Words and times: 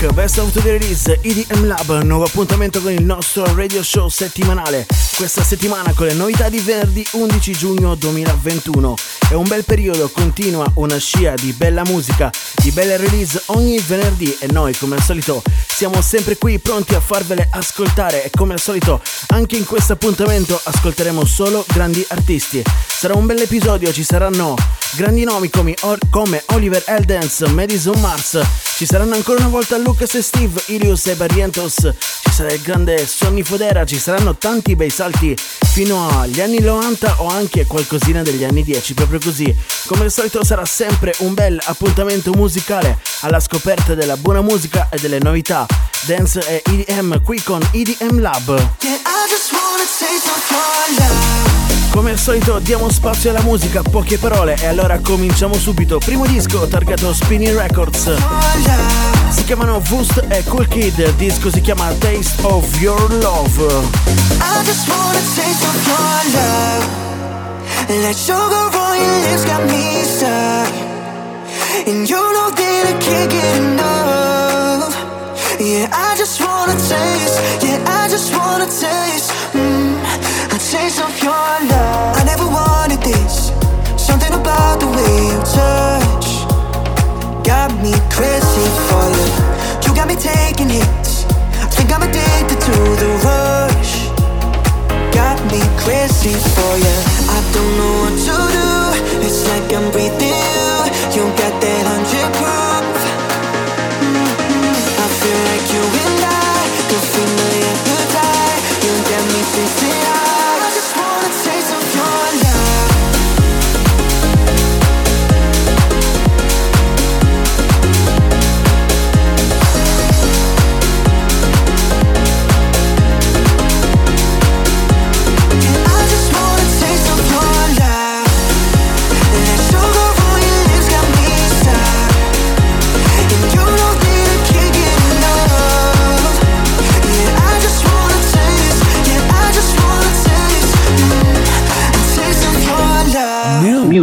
back. 0.00 0.14
Best 0.14 0.38
of 0.38 0.52
the 0.52 0.60
Release 0.62 1.18
EDM 1.22 1.66
Lab, 1.66 2.02
nuovo 2.02 2.24
appuntamento 2.24 2.80
con 2.80 2.92
il 2.92 3.04
nostro 3.04 3.44
radio 3.54 3.82
show 3.82 4.08
settimanale. 4.08 4.86
Questa 5.14 5.42
settimana 5.42 5.92
con 5.94 6.06
le 6.06 6.14
novità 6.14 6.48
di 6.48 6.58
venerdì 6.58 7.06
11 7.12 7.52
giugno 7.52 7.94
2021. 7.94 8.94
È 9.30 9.34
un 9.34 9.46
bel 9.46 9.64
periodo, 9.64 10.08
continua 10.10 10.70
una 10.74 10.98
scia 10.98 11.34
di 11.34 11.52
bella 11.52 11.82
musica, 11.84 12.30
di 12.62 12.70
belle 12.70 12.96
release 12.96 13.42
ogni 13.46 13.78
venerdì 13.78 14.36
e 14.40 14.46
noi 14.50 14.76
come 14.76 14.96
al 14.96 15.02
solito 15.02 15.42
siamo 15.66 16.02
sempre 16.02 16.36
qui 16.36 16.58
pronti 16.58 16.94
a 16.94 17.00
farvele 17.00 17.48
ascoltare 17.52 18.24
e 18.24 18.30
come 18.30 18.54
al 18.54 18.60
solito 18.60 19.00
anche 19.28 19.56
in 19.56 19.64
questo 19.64 19.92
appuntamento 19.92 20.60
ascolteremo 20.62 21.24
solo 21.24 21.64
grandi 21.68 22.04
artisti. 22.08 22.62
Sarà 22.86 23.14
un 23.14 23.26
bel 23.26 23.40
episodio, 23.40 23.92
ci 23.92 24.02
saranno 24.02 24.56
grandi 24.94 25.24
nomi 25.24 25.50
come, 25.50 26.42
Oliver 26.48 26.82
Eldens, 26.86 27.40
Madison 27.40 27.98
Mars, 28.00 28.40
ci 28.76 28.86
saranno 28.86 29.14
ancora 29.14 29.40
una 29.40 29.48
volta 29.48 29.76
Lucas 29.76 30.14
e 30.14 30.22
Steve, 30.22 30.62
Ilius 30.66 31.06
e 31.06 31.14
Barrientos, 31.14 31.74
ci 31.74 32.32
sarà 32.32 32.52
il 32.52 32.60
grande 32.60 33.06
Sonny 33.06 33.42
Fodera, 33.42 33.84
ci 33.84 33.98
saranno 33.98 34.36
tanti 34.36 34.76
bei 34.76 34.90
salti 34.90 35.36
fino 35.36 36.08
agli 36.18 36.40
anni 36.40 36.60
90 36.60 37.22
o 37.22 37.28
anche 37.28 37.66
qualcosina 37.66 38.22
degli 38.22 38.44
anni 38.44 38.62
10, 38.62 38.94
proprio 38.94 39.20
così. 39.20 39.54
Come 39.86 40.04
al 40.04 40.12
solito 40.12 40.44
sarà 40.44 40.64
sempre 40.64 41.14
un 41.18 41.34
bel 41.34 41.60
appuntamento 41.64 42.32
musicale 42.32 42.98
alla 43.20 43.40
scoperta 43.40 43.94
della 43.94 44.16
buona 44.16 44.40
musica 44.40 44.88
e 44.90 44.98
delle 44.98 45.18
novità. 45.18 45.66
Dance 46.06 46.40
e 46.46 46.62
EDM 46.64 47.22
qui 47.22 47.42
con 47.42 47.60
EDM 47.72 48.20
Lab. 48.20 48.48
Yeah, 48.80 48.98
Come 51.90 52.10
al 52.12 52.18
solito 52.18 52.58
diamo 52.60 52.90
spazio 52.90 53.30
alla 53.30 53.42
musica, 53.42 53.82
poche 53.82 54.18
parole 54.18 54.56
e 54.60 54.66
allora 54.66 54.98
cominciamo 55.00 55.54
subito. 55.54 55.98
Primo 55.98 56.26
disco 56.26 56.66
targato 56.68 57.12
Spinning 57.12 57.56
Records. 57.58 58.12
Si 59.30 59.44
chiamano 59.44 59.80
Vust 59.80 60.24
e 60.28 60.44
Cool 60.44 60.68
Kid, 60.68 60.98
il 60.98 61.14
disco 61.14 61.50
si 61.50 61.60
chiama 61.60 61.86
Taste 61.98 62.42
of 62.42 62.80
Your 62.80 63.12
Love. 63.14 63.64
I 64.40 64.64
just 64.64 64.88
wanna 64.88 65.18
taste 65.34 65.64
of 65.64 65.86
your 65.86 65.98
love. 66.34 66.86
Like 67.88 68.16
sugar 68.16 68.68
on 68.76 68.96
your 68.96 69.30
lips 69.30 69.44
got 69.44 69.64
me 69.70 70.02
stuck. 70.04 70.72
And 71.86 72.08
you 72.08 72.16
know 72.16 72.50
that 72.50 72.86
I 72.86 72.92
can't 72.98 73.30
get 73.30 73.56
enough. 73.56 74.94
Yeah, 75.58 75.88
I 75.90 76.14
just 76.16 76.40
wanna 76.40 76.76
taste. 76.76 77.40
Yeah, 77.62 77.82
I 77.86 78.08
just 78.08 78.32
wanna 78.36 78.66
taste. 78.66 79.32
Taste 80.88 81.02
of 81.02 81.22
your 81.22 81.32
love. 81.32 82.16
I 82.16 82.24
never 82.24 82.46
wanted 82.46 83.02
this. 83.02 83.52
Something 84.02 84.32
about 84.32 84.80
the 84.80 84.86
way 84.86 85.16
you 85.28 85.38
touch 85.44 86.28
got 87.44 87.68
me 87.84 87.92
crazy 88.08 88.68
for 88.88 89.07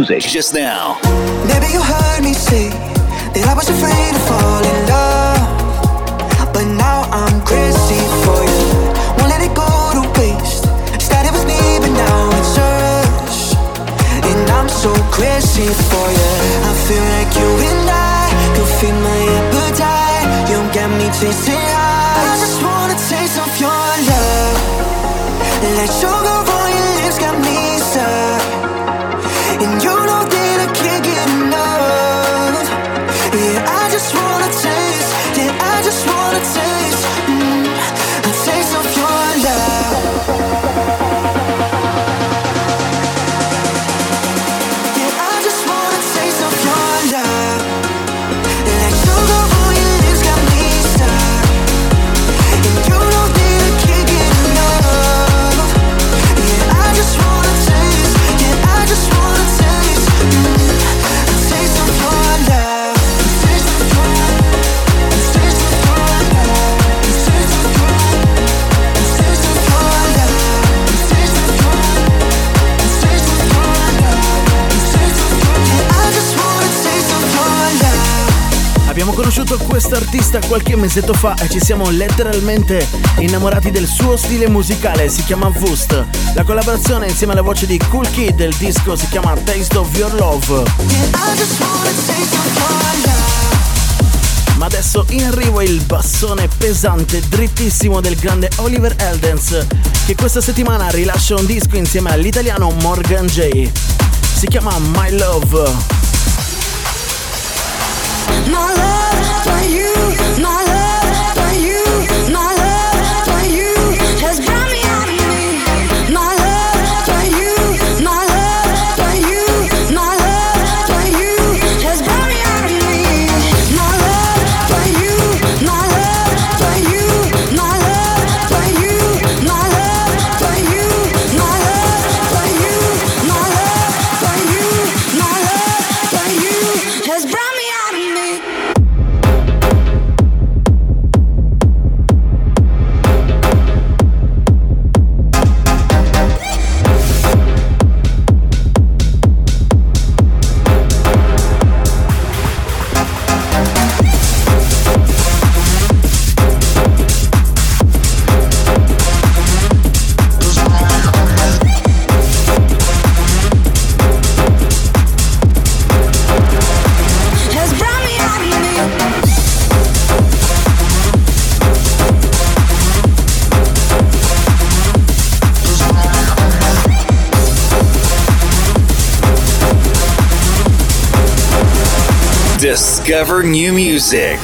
music. 0.08 0.30
Just 0.30 0.54
now. 0.54 0.98
Maybe 1.46 1.66
you 1.72 1.82
heard 1.82 2.22
me 2.22 2.32
say 2.32 2.70
that 3.34 3.44
I 3.46 3.54
was 3.54 3.68
afraid 3.68 4.10
to 4.14 4.22
fall 4.28 4.62
in 4.62 4.78
love. 4.86 6.52
But 6.52 6.66
now 6.76 7.08
I'm 7.10 7.40
crazy 7.44 8.00
for 8.24 8.40
you. 8.44 8.66
Won't 9.18 9.30
let 9.30 9.42
it 9.42 9.54
go 9.54 9.66
to 9.96 10.02
waste. 10.18 10.64
Started 11.00 11.32
with 11.32 11.46
me, 11.46 11.58
but 11.82 11.92
now 11.92 12.30
it's 12.38 12.54
us. 12.58 13.54
And 14.30 14.50
I'm 14.50 14.68
so 14.68 14.92
crazy 15.10 15.68
for 15.90 16.06
you. 16.18 16.32
I 16.66 16.72
feel 16.86 17.04
like 17.16 17.30
you 17.34 17.50
and 17.70 17.88
I 17.90 18.30
could 18.54 18.70
feed 18.78 18.96
my 18.96 19.20
appetite. 19.38 20.50
You 20.50 20.58
got 20.74 20.90
me 20.98 21.06
chasing 21.18 21.66
high. 21.74 22.20
I 22.20 22.38
just 22.38 22.58
wanna 22.62 22.96
taste 23.10 23.38
of 23.38 23.52
your 23.58 23.84
love. 24.10 24.76
Like 25.76 25.90
sugar 25.90 26.40
on 26.56 26.65
artista 80.36 80.40
qualche 80.46 80.76
mesetto 80.76 81.14
fa 81.14 81.34
e 81.34 81.48
ci 81.48 81.60
siamo 81.60 81.90
letteralmente 81.90 82.86
innamorati 83.18 83.70
del 83.70 83.86
suo 83.86 84.16
stile 84.16 84.48
musicale, 84.48 85.08
si 85.08 85.24
chiama 85.24 85.48
Vust. 85.48 86.04
La 86.34 86.44
collaborazione 86.44 87.06
insieme 87.06 87.32
alla 87.32 87.42
voce 87.42 87.66
di 87.66 87.78
Cool 87.90 88.08
Kid 88.10 88.34
del 88.34 88.54
disco 88.54 88.96
si 88.96 89.08
chiama 89.08 89.34
taste 89.44 89.76
of 89.76 89.94
your 89.96 90.12
love. 90.14 90.62
Ma 94.56 94.66
adesso 94.66 95.04
in 95.10 95.24
arrivo 95.24 95.60
il 95.60 95.80
bassone 95.82 96.48
pesante, 96.48 97.20
drittissimo 97.28 98.00
del 98.00 98.16
grande 98.16 98.50
Oliver 98.56 98.94
Eldens, 98.98 99.66
che 100.06 100.14
questa 100.14 100.40
settimana 100.40 100.88
rilascia 100.88 101.36
un 101.36 101.46
disco 101.46 101.76
insieme 101.76 102.10
all'italiano 102.10 102.70
Morgan 102.80 103.26
J. 103.26 103.70
Si 104.34 104.46
chiama 104.46 104.76
My 104.78 105.16
Love. 105.16 105.70
My 108.28 108.50
love 108.50 108.85
discover 183.06 183.44
new 183.44 183.72
music. 183.72 184.36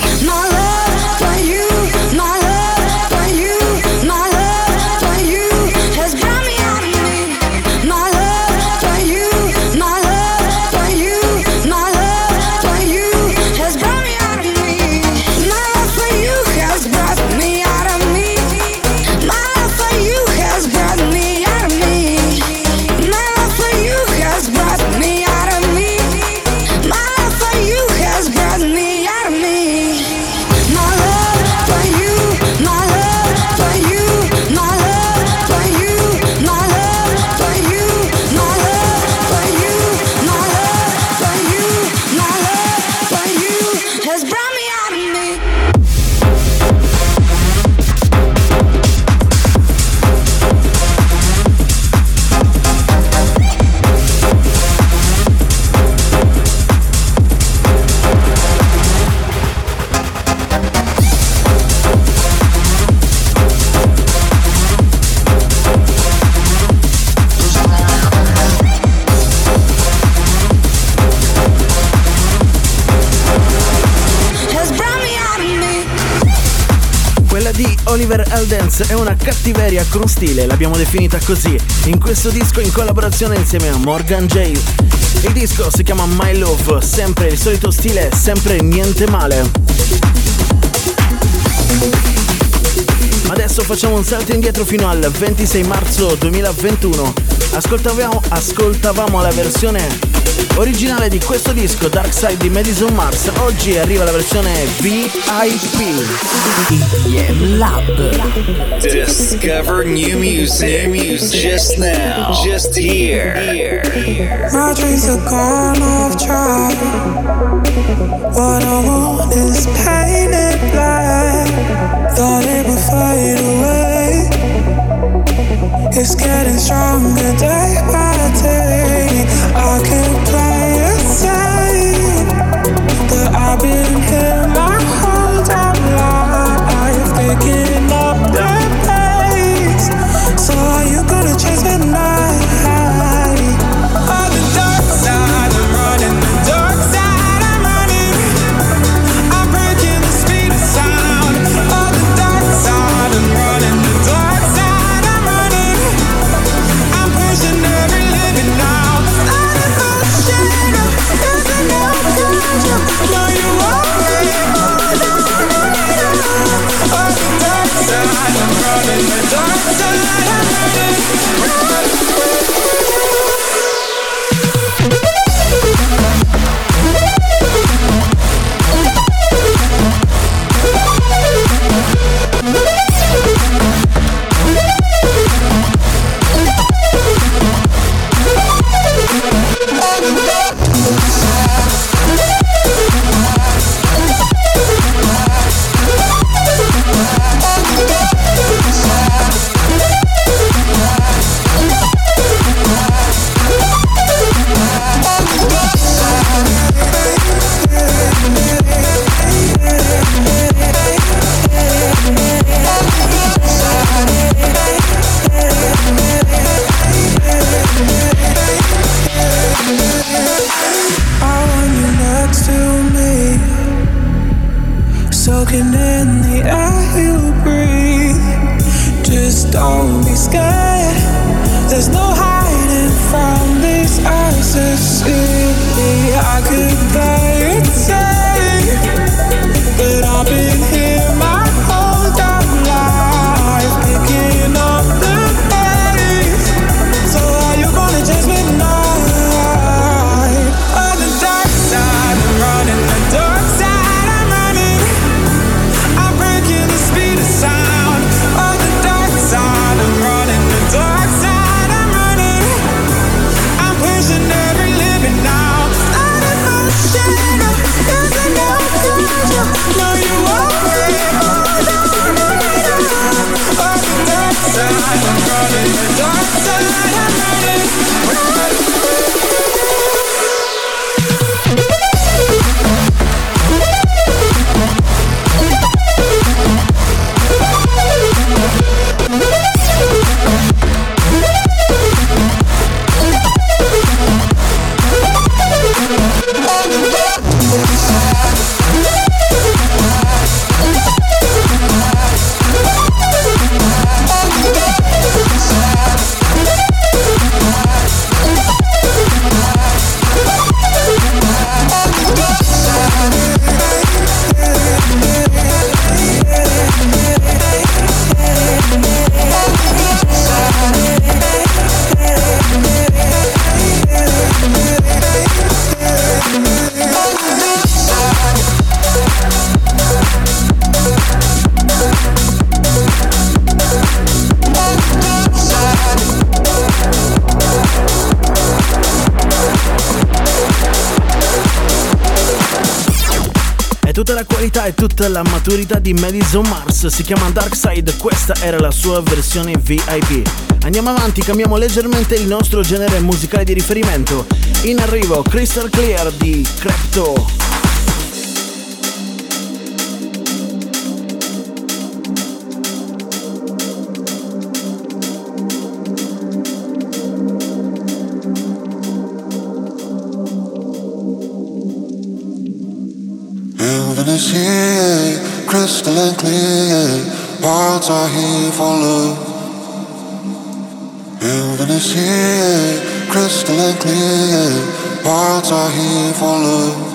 Final 78.42 78.46
Dance 78.46 78.84
è 78.88 78.94
una 78.94 79.14
cattiveria 79.14 79.84
con 79.88 80.08
stile, 80.08 80.46
l'abbiamo 80.46 80.76
definita 80.76 81.18
così, 81.24 81.56
in 81.84 82.00
questo 82.00 82.30
disco 82.30 82.60
in 82.60 82.72
collaborazione 82.72 83.36
insieme 83.36 83.68
a 83.68 83.76
Morgan 83.76 84.26
J. 84.26 84.36
Il 85.22 85.32
disco 85.32 85.70
si 85.70 85.82
chiama 85.82 86.06
My 86.06 86.36
Love, 86.36 86.80
sempre 86.82 87.28
il 87.28 87.38
solito 87.38 87.70
stile, 87.70 88.10
sempre 88.12 88.60
niente 88.60 89.06
male. 89.08 89.48
Adesso 93.28 93.62
facciamo 93.62 93.96
un 93.96 94.04
salto 94.04 94.32
indietro 94.32 94.64
fino 94.64 94.88
al 94.88 94.98
26 94.98 95.62
marzo 95.64 96.14
2021 96.16 97.41
ascoltavamo, 97.52 98.20
ascoltavamo 98.28 99.20
la 99.20 99.30
versione 99.30 99.86
originale 100.56 101.08
di 101.08 101.20
questo 101.20 101.52
disco 101.52 101.88
Dark 101.88 102.12
Side 102.12 102.36
di 102.38 102.48
Madison 102.48 102.92
Mars, 102.94 103.30
oggi 103.38 103.76
arriva 103.76 104.04
la 104.04 104.12
versione 104.12 104.52
VIP 104.78 105.80
EDM 106.70 107.58
Lab. 107.58 108.80
Discover 108.80 109.84
new 109.84 110.18
music, 110.18 110.86
new 110.86 110.90
music 110.90 111.40
just 111.40 111.76
now, 111.76 112.32
just 112.42 112.76
here. 112.76 113.82
My 114.52 114.72
dreams 114.74 115.08
are 115.08 115.22
gone 115.28 115.82
off 115.82 116.16
track 116.16 116.76
What 118.34 118.62
I 118.64 118.84
want 118.86 119.32
is 119.34 119.66
painted 119.84 120.58
black. 120.72 121.48
Thought 122.16 122.44
it 122.46 122.66
would 122.66 122.78
fade 122.78 123.38
away. 123.38 124.71
It's 125.94 126.14
getting 126.14 126.56
stronger 126.56 127.36
day 127.36 127.76
by 127.92 128.16
day. 128.40 129.26
I 129.54 129.78
could 129.84 130.16
play 130.26 130.80
it 130.88 131.00
safe, 131.20 132.28
but 133.10 133.28
I've 133.34 133.60
been 133.60 134.00
here 134.08 134.48
my 134.48 134.80
whole 134.98 135.44
damn 135.44 135.76
life, 136.00 137.12
picking 137.14 137.92
up 137.92 138.16
the 138.32 138.48
pace. 138.88 139.86
So 140.42 140.54
are 140.54 140.86
you 140.86 141.06
gonna 141.06 141.36
chase 141.38 141.62
me? 141.62 141.71
Qualità 344.62 344.66
e 344.66 344.74
tutta 344.74 345.08
la 345.08 345.22
maturità 345.22 345.78
di 345.78 345.92
Madison 345.92 346.46
Mars, 346.46 346.86
si 346.86 347.02
chiama 347.02 347.28
Dark 347.30 347.54
Side, 347.56 347.96
questa 347.96 348.34
era 348.40 348.58
la 348.58 348.70
sua 348.70 349.00
versione 349.00 349.56
VIP. 349.58 350.28
Andiamo 350.62 350.90
avanti, 350.90 351.22
cambiamo 351.22 351.56
leggermente 351.56 352.14
il 352.14 352.26
nostro 352.26 352.62
genere 352.62 353.00
musicale 353.00 353.44
di 353.44 353.52
riferimento. 353.52 354.26
In 354.62 354.78
arrivo 354.78 355.22
Crystal 355.22 355.68
Clear 355.68 356.12
di 356.12 356.46
Crypto. 356.58 357.61
Hearts 377.82 377.98
are 377.98 378.08
here 378.16 378.52
for 378.52 378.76
love. 378.78 379.18
Heaven 381.20 381.68
is 381.70 381.92
here, 381.92 383.10
crystal 383.10 383.58
and 383.58 383.80
clear. 383.80 385.02
Hearts 385.02 385.50
are 385.50 385.68
here 385.68 386.12
for 386.14 386.26
love. 386.26 386.91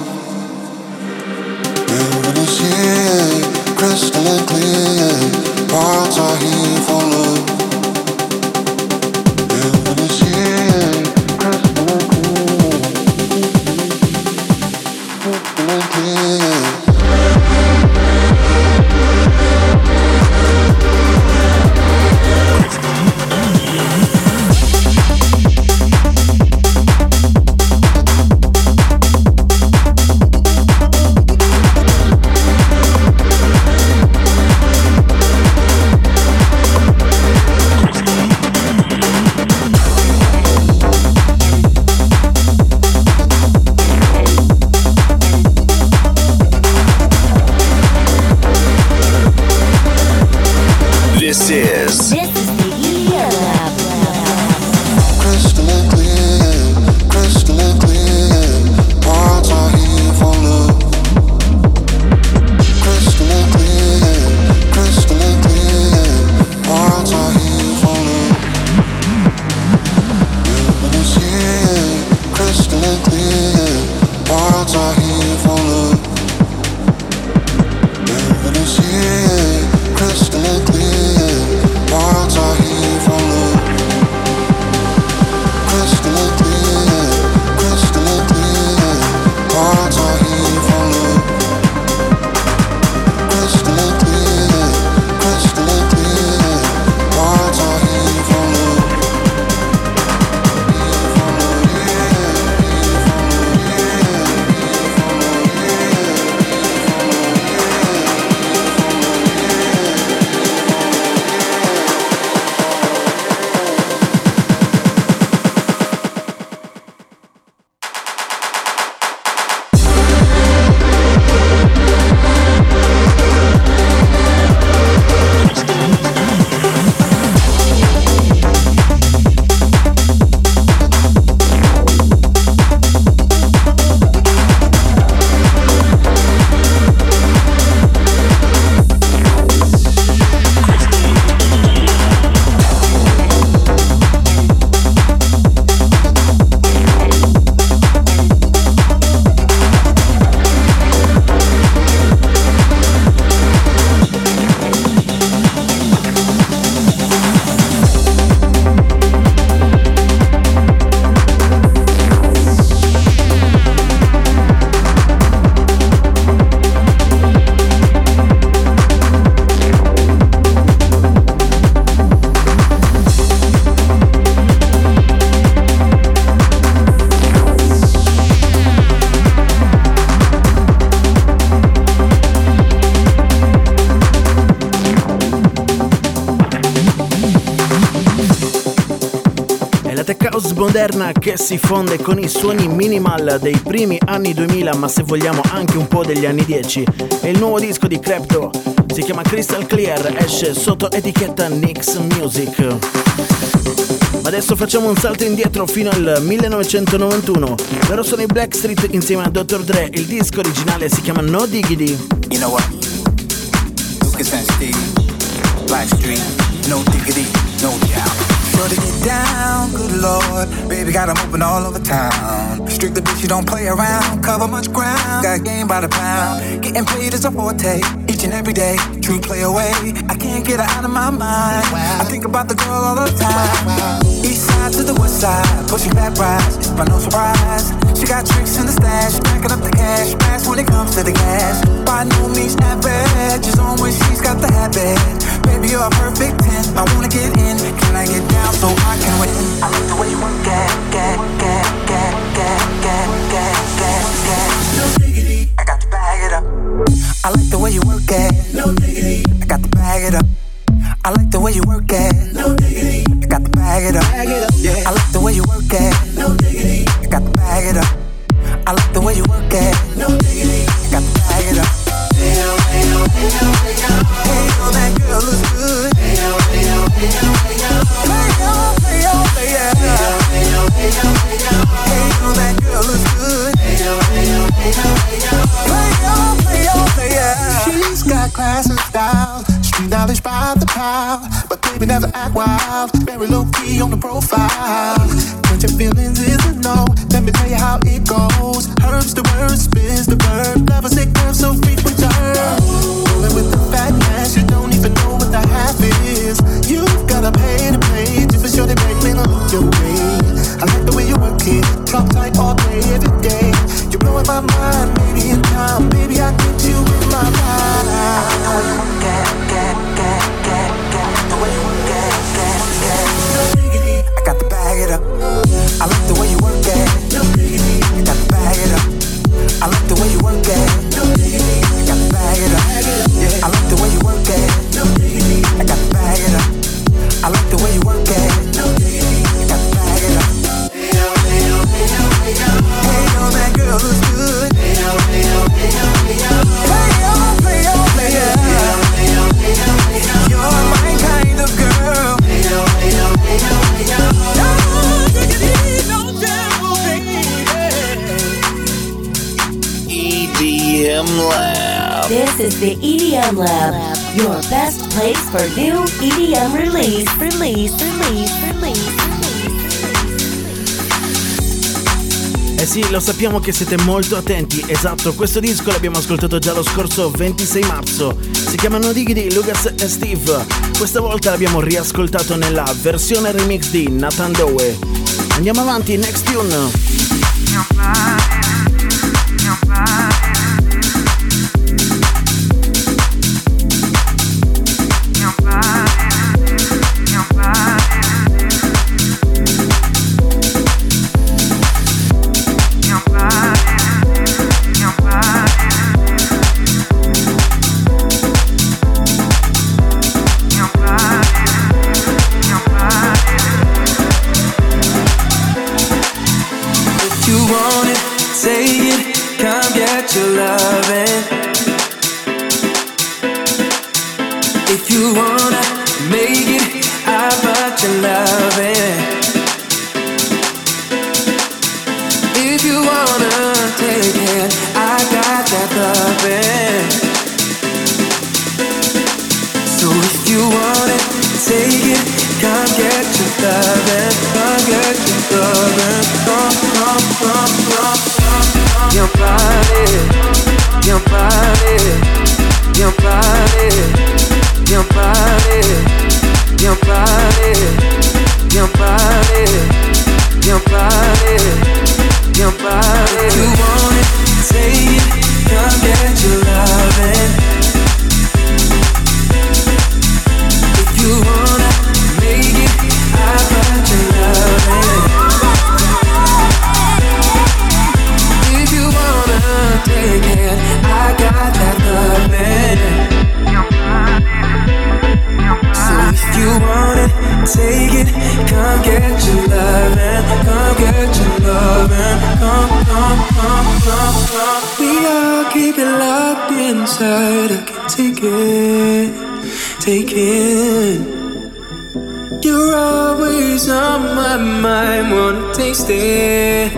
This 51.37 51.51
is 51.51 52.16
che 191.11 191.37
si 191.37 191.57
fonde 191.57 191.97
con 191.97 192.17
i 192.19 192.27
suoni 192.27 192.67
minimal 192.67 193.37
dei 193.41 193.57
primi 193.57 193.97
anni 194.05 194.33
2000, 194.33 194.75
ma 194.75 194.87
se 194.87 195.03
vogliamo 195.03 195.41
anche 195.51 195.77
un 195.77 195.87
po' 195.87 196.03
degli 196.03 196.25
anni 196.25 196.43
10. 196.43 196.85
È 197.21 197.27
il 197.27 197.37
nuovo 197.39 197.59
disco 197.59 197.87
di 197.87 197.99
Crypto, 197.99 198.51
si 198.93 199.01
chiama 199.01 199.21
Crystal 199.21 199.65
Clear, 199.65 200.15
esce 200.17 200.53
sotto 200.53 200.91
etichetta 200.91 201.47
Nix 201.47 201.97
Music. 201.97 202.59
Ma 204.21 204.27
adesso 204.27 204.55
facciamo 204.55 204.89
un 204.89 204.97
salto 204.97 205.23
indietro 205.23 205.65
fino 205.67 205.89
al 205.89 206.17
1991. 206.21 207.55
Loro 207.89 208.03
sono 208.03 208.21
i 208.21 208.25
Blackstreet 208.25 208.87
insieme 208.91 209.23
a 209.23 209.29
Dr. 209.29 209.63
Dre. 209.63 209.89
Il 209.93 210.05
disco 210.05 210.39
originale 210.39 210.89
si 210.89 211.01
chiama 211.01 211.21
No 211.21 211.45
Diggity. 211.45 211.97
You 212.29 212.39
know 212.39 212.51
what? 212.51 212.65
Lucas 214.01 214.33
and 214.33 214.49
Steve, 214.51 214.77
Blackstreet, 215.65 216.21
No 216.67 216.83
Diggity, 216.89 217.25
No 217.61 217.77
Doubt. 217.79 218.36
Sure 218.57 218.69
to 218.69 218.75
get 218.75 219.03
down, 219.05 219.69
good 219.69 220.01
lord. 220.01 220.49
Baby 220.67 220.91
got 220.91 221.05
them 221.05 221.17
open 221.19 221.43
all 221.43 221.63
over 221.63 221.77
town. 221.77 222.67
Strictly 222.67 223.03
bitch, 223.03 223.21
you 223.21 223.27
don't 223.27 223.47
play 223.47 223.67
around. 223.67 224.23
Cover 224.23 224.47
much 224.47 224.73
ground. 224.73 225.23
Got 225.23 225.43
game 225.43 225.67
by 225.67 225.79
the 225.81 225.87
pound. 225.87 226.63
Getting 226.63 226.83
paid 226.83 227.13
is 227.13 227.23
a 227.23 227.29
forte. 227.29 227.77
Each 228.09 228.23
and 228.23 228.33
every 228.33 228.53
day. 228.53 228.77
True 228.99 229.21
play 229.21 229.43
away. 229.43 229.71
I 230.09 230.15
can't 230.15 230.43
get 230.43 230.59
her 230.59 230.65
out 230.65 230.83
of 230.83 230.89
my 230.89 231.11
mind. 231.11 231.67
I 231.71 232.03
think 232.09 232.25
about 232.25 232.47
the 232.47 232.55
girl 232.55 232.81
all 232.81 232.95
the 232.95 233.11
time. 233.11 234.01
East 234.25 234.47
side 234.47 234.73
to 234.73 234.81
the 234.81 234.95
west 234.95 235.21
side. 235.21 235.69
Pushing 235.69 235.93
back 235.93 236.17
rides. 236.17 236.71
But 236.71 236.89
no 236.89 236.97
surprise. 236.97 237.76
She 237.97 238.05
got 238.05 238.25
tricks 238.29 238.57
in 238.61 238.65
the 238.67 238.71
stash. 238.71 239.17
Backing 239.25 239.51
up 239.51 239.61
the 239.65 239.73
cash. 239.73 240.13
Fast 240.21 240.47
when 240.47 240.59
it 240.59 240.67
comes 240.67 240.95
to 240.95 241.03
the 241.03 241.11
gas. 241.11 241.65
By 241.81 242.05
no 242.05 242.29
means 242.29 242.55
average. 242.61 243.41
Just 243.41 243.57
on 243.57 243.81
when 243.81 243.91
she's 243.91 244.21
got 244.21 244.37
the 244.37 244.53
habit. 244.53 245.01
Baby, 245.49 245.73
you're 245.73 245.81
a 245.81 245.89
perfect 245.89 246.37
10. 246.45 246.77
I 246.77 246.85
wanna 246.93 247.09
get 247.09 247.33
in. 247.33 247.57
Can 247.57 247.95
I 247.95 248.05
get 248.05 248.21
down? 248.29 248.53
so 248.53 248.69
I 248.69 248.97
can 249.01 249.15
win. 249.21 249.29
I 249.61 249.69
like 249.69 249.87
the 249.89 249.97
way 249.97 250.09
you 250.09 250.19
work 250.21 250.45
it, 250.45 250.69
get, 250.93 251.17
get, 251.41 251.65
get, 251.89 252.13
get, 252.37 252.61
get, 252.85 253.07
get, 253.33 253.55
get, 253.81 254.05
get. 254.25 254.49
No 254.77 254.85
diggity. 254.97 255.49
I 255.57 255.63
got 255.63 255.81
to 255.81 255.87
bag 255.89 256.19
it 256.25 256.33
up. 256.33 256.45
I 257.25 257.29
like 257.29 257.49
the 257.49 257.59
way 257.59 257.71
you 257.71 257.81
work 257.85 258.09
it. 258.09 258.53
No 258.53 258.73
diggity. 258.73 259.25
I 259.41 259.45
got 259.45 259.61
to 259.61 259.69
bag 259.69 260.03
it 260.05 260.15
up. 260.15 260.25
I 261.05 261.09
like 261.11 261.29
the 261.29 261.39
way 261.39 261.51
you 261.51 261.63
work 261.65 261.89
it. 261.89 262.06
Style. 288.97 289.43
Street 289.61 289.89
knowledge 289.89 290.23
by 290.23 290.55
the 290.57 290.65
pound. 290.65 291.29
But 291.49 291.61
baby, 291.61 291.85
never 291.85 292.09
act 292.13 292.33
wild. 292.33 292.89
Very 293.05 293.27
low 293.27 293.45
key 293.55 293.79
on 293.81 293.91
the 293.91 293.97
profile. 293.97 294.97
Catch 295.45 295.61
your 295.65 295.73
feelings 295.77 296.19
is 296.19 296.41
a 296.49 296.53
no. 296.65 296.85
Let 297.13 297.21
me 297.23 297.31
tell 297.31 297.49
you 297.53 297.61
how 297.67 297.77
it 297.93 298.01
goes. 298.09 298.65
Herbs 298.81 299.13
the 299.13 299.23
word, 299.29 299.57
spins 299.57 300.07
the 300.07 300.17
verb. 300.25 300.69
Never 300.69 300.89
sick 300.89 301.09
curve, 301.13 301.35
so 301.35 301.53
free 301.61 301.77
her. 301.77 302.57
Rolling 303.09 303.35
with 303.37 303.49
the 303.53 303.61
fat 303.71 303.93
ass, 304.17 304.35
you 304.35 304.43
don't 304.47 304.73
even 304.73 304.93
know 304.99 305.13
what 305.19 305.29
the 305.31 305.43
half 305.53 305.77
is. 306.05 306.37
You've 306.69 307.05
gotta 307.07 307.31
pay 307.31 307.69
to 307.73 307.79
play. 307.89 308.25
Just 308.25 308.41
for 308.41 308.49
sure 308.49 308.65
they 308.65 308.77
make 308.87 308.99
me 309.05 309.13
look 309.13 309.51
your 309.53 309.65
way. 309.77 310.01
I 310.61 310.65
like 310.73 310.85
the 310.89 310.93
way 310.97 311.05
you 311.05 311.17
work 311.21 311.41
it. 311.45 311.63
Drop 311.85 312.09
tight 312.09 312.37
all 312.37 312.55
day, 312.65 312.81
every 312.95 313.13
day. 313.21 313.53
You're 313.89 314.01
blowing 314.01 314.25
my 314.25 314.41
mind, 314.41 314.89
maybe 314.97 315.29
in 315.29 315.41
time. 315.53 315.89
Baby, 315.89 316.17
I 316.19 316.33
get 316.33 316.46
I 325.09 325.85
like 325.85 326.07
the 326.07 326.19
way 326.19 326.29
you 326.31 326.36
This 362.37 362.53
is 362.53 362.59
the 362.59 362.75
EDM 362.75 363.35
Lab, 363.35 363.73
your 364.15 364.35
best 364.51 364.91
place 364.91 365.19
for 365.31 365.41
new 365.57 365.73
EDM 365.97 366.53
release, 366.53 367.09
release, 367.17 367.73
release, 367.81 368.31
release. 368.45 368.91
Eh 372.59 372.65
sì, 372.67 372.87
lo 372.91 372.99
sappiamo 372.99 373.39
che 373.39 373.51
siete 373.51 373.75
molto 373.77 374.17
attenti. 374.17 374.63
Esatto, 374.67 375.15
questo 375.15 375.39
disco 375.39 375.71
l'abbiamo 375.71 375.97
ascoltato 375.97 376.37
già 376.37 376.53
lo 376.53 376.61
scorso 376.61 377.09
26 377.09 377.63
marzo. 377.63 378.15
Si 378.31 378.55
chiamano 378.55 378.93
Diggity, 378.93 379.33
Lucas 379.33 379.73
e 379.75 379.87
Steve. 379.87 380.45
Questa 380.77 380.99
volta 380.99 381.31
l'abbiamo 381.31 381.59
riascoltato 381.59 382.35
nella 382.35 382.71
versione 382.81 383.31
remix 383.31 383.71
di 383.71 383.89
Nathan 383.89 384.33
Doe. 384.33 384.77
Andiamo 385.29 385.61
avanti, 385.61 385.97
next 385.97 386.31
tune. 386.31 386.96
It, 505.89 506.71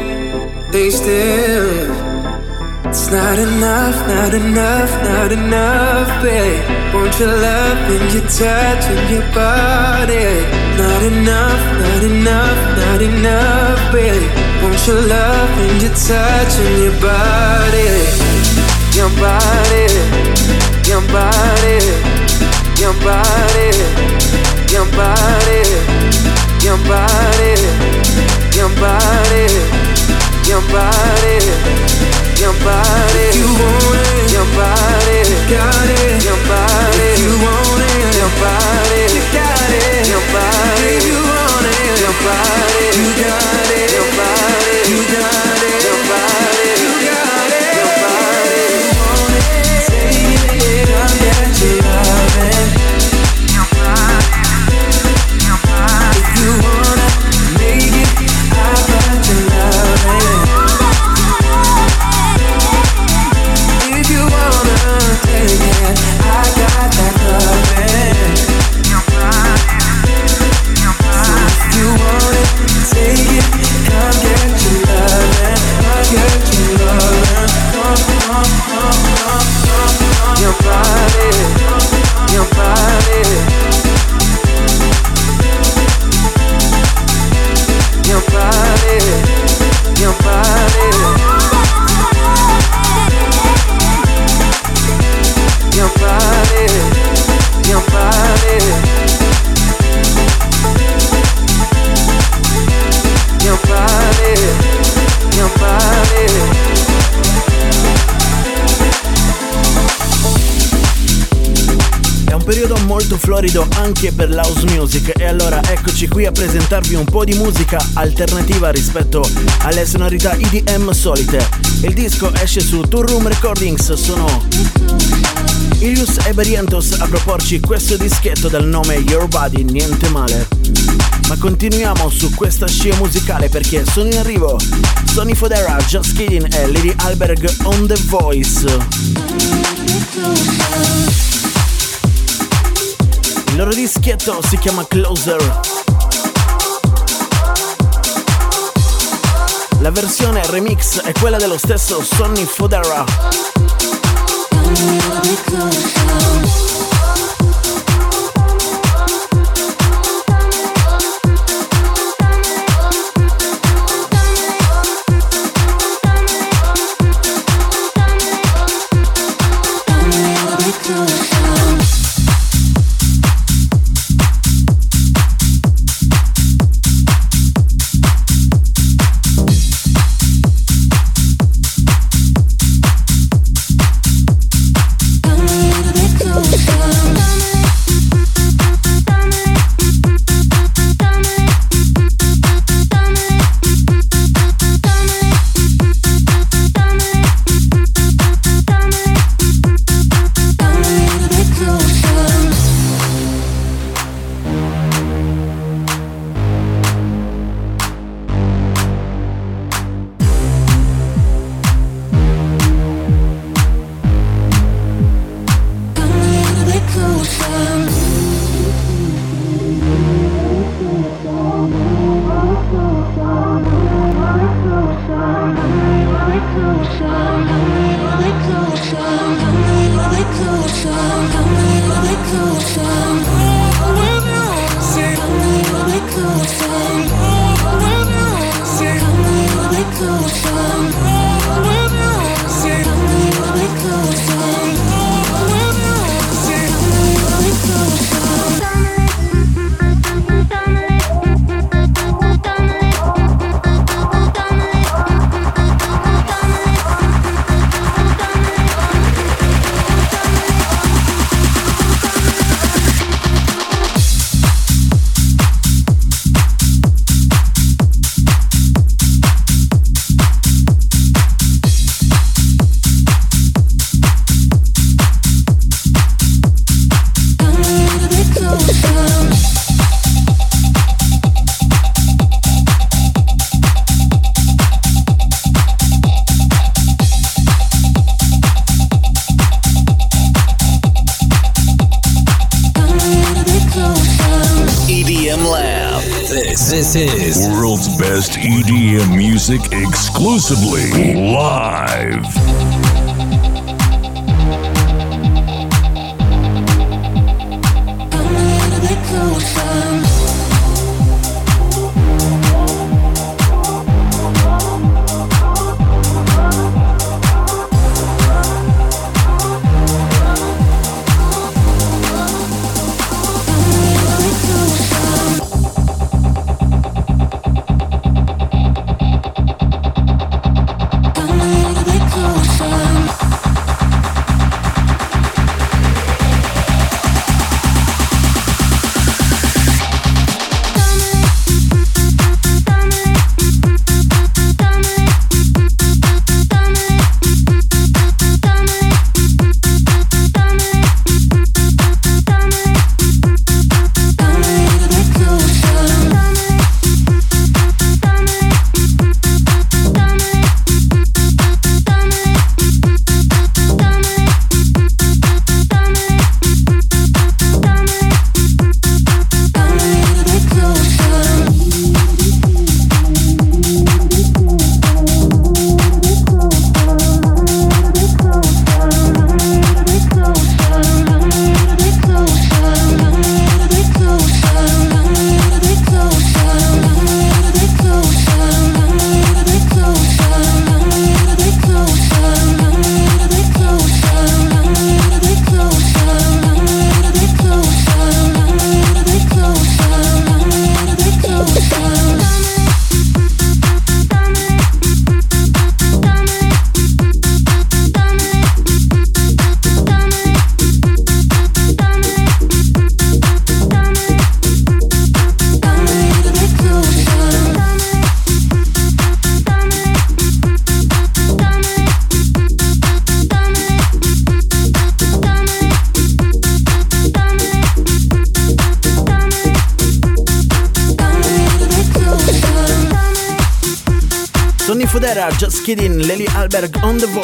taste 0.72 1.04
it. 1.06 1.90
It's 2.86 3.10
not 3.12 3.40
enough, 3.40 3.96
not 4.08 4.34
enough, 4.34 4.92
not 5.04 5.32
enough, 5.32 6.24
babe. 6.24 6.64
Won't 6.94 7.20
you 7.20 7.28
love 7.28 7.78
and 7.96 8.14
your 8.14 8.24
touch 8.24 8.84
and 8.94 9.10
your 9.14 9.28
body. 9.34 10.26
Not 10.78 11.02
enough, 11.12 11.64
not 11.84 12.04
enough, 12.04 12.62
not 12.78 13.02
enough, 13.02 13.80
babe. 13.94 14.28
Won't 14.62 14.88
you 14.88 14.96
love 14.96 15.52
and 15.64 15.82
your 15.82 15.94
touch 15.94 16.54
and 16.66 16.76
your 16.84 16.96
body. 17.00 17.90
Your 18.98 19.10
body, 19.22 19.86
your 20.90 21.02
body, 21.14 21.80
your 22.82 22.94
body, 23.06 23.70
your 24.74 24.86
body, 24.96 25.62
your 26.04 26.06
body, 26.20 26.29
your 26.64 26.78
body, 26.84 27.56
your 28.56 28.70
body, 28.76 29.48
your 30.48 30.62
body. 30.72 31.40
If 33.30 33.36
you 33.36 33.48
want 33.48 33.96
it, 33.96 34.32
your 34.32 34.46
body, 34.56 35.20
got 35.50 35.90
it. 35.90 36.24
Your 36.24 36.40
body, 36.48 37.08
if 37.14 37.20
you 37.20 37.36
want 37.40 37.82
it, 37.82 38.16
your 38.18 38.32
body, 38.42 39.02
you 39.16 39.24
got 39.34 39.72
it. 39.72 40.08
Your 40.08 40.24
body, 40.34 40.90
if 40.98 41.06
you 41.08 41.20
want 41.20 41.66
it, 41.66 42.00
your 42.02 42.16
body, 42.24 42.86
you 42.98 43.10
got 43.24 43.72
it. 43.72 43.99
your 90.10 90.18
body, 103.68 104.34
your 105.38 105.50
body. 105.58 106.89
Periodo 112.44 112.78
molto 112.86 113.18
florido 113.18 113.68
anche 113.76 114.12
per 114.12 114.30
l'house 114.30 114.66
music 114.66 115.14
e 115.18 115.26
allora 115.26 115.62
eccoci 115.64 116.08
qui 116.08 116.26
a 116.26 116.32
presentarvi 116.32 116.96
un 116.96 117.06
po' 117.06 117.24
di 117.24 117.34
musica 117.34 117.84
alternativa 117.94 118.70
rispetto 118.72 119.28
alle 119.62 119.86
sonorità 119.86 120.34
EDM 120.34 120.92
solite. 120.92 121.48
Il 121.82 121.94
disco 121.94 122.34
esce 122.34 122.62
su 122.62 122.82
Tour 122.82 123.10
Room 123.10 123.28
Recordings, 123.28 123.94
sono 123.94 124.46
Ilius 125.80 126.18
e 126.26 126.34
Berientos 126.34 126.92
a 127.00 127.08
proporci 127.08 127.60
questo 127.60 127.96
dischetto 127.98 128.48
dal 128.48 128.68
nome 128.68 128.96
Your 128.96 129.28
Body, 129.28 129.64
niente 129.64 130.10
male. 130.10 130.48
Ma 131.28 131.38
continuiamo 131.38 132.10
su 132.10 132.34
questa 132.34 132.68
scia 132.68 132.96
musicale 132.98 133.50
perché 133.50 133.86
sono 133.86 134.10
in 134.10 134.18
arrivo 134.18 134.60
Sonny 135.06 135.36
Fodera, 135.36 135.78
Just 135.88 136.16
Kidding 136.16 136.54
e 136.54 136.72
Lady 136.72 136.94
Alberg 136.98 137.50
on 137.64 137.88
The 137.88 137.98
Voice. 138.08 138.68
Loro 143.60 143.74
dischetto 143.74 144.40
si 144.48 144.58
chiama 144.58 144.88
Closer. 144.88 145.60
La 149.82 149.92
versione 149.92 150.46
remix 150.46 151.02
è 151.02 151.12
quella 151.12 151.36
dello 151.36 151.58
stesso 151.58 152.02
Sonny 152.02 152.46
Fodera. 152.46 153.04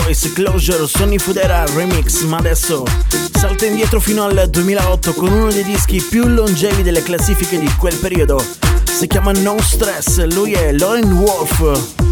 Voice, 0.06 0.34
Closure, 0.34 0.86
Sonny 0.86 1.18
Fudera 1.18 1.66
Remix, 1.74 2.22
ma 2.22 2.38
adesso 2.38 2.84
salta 3.32 3.66
indietro 3.66 4.00
fino 4.00 4.24
al 4.24 4.48
2008 4.52 5.14
con 5.16 5.32
uno 5.32 5.52
dei 5.52 5.64
dischi 5.64 6.00
più 6.00 6.28
longevi 6.28 6.84
delle 6.84 7.02
classifiche 7.02 7.58
di 7.58 7.68
quel 7.80 7.96
periodo. 7.96 8.40
Si 8.84 9.08
chiama 9.08 9.32
No 9.32 9.60
Stress, 9.60 10.24
lui 10.26 10.54
è 10.54 10.72
Lauren 10.74 11.12
Wolf. 11.14 12.05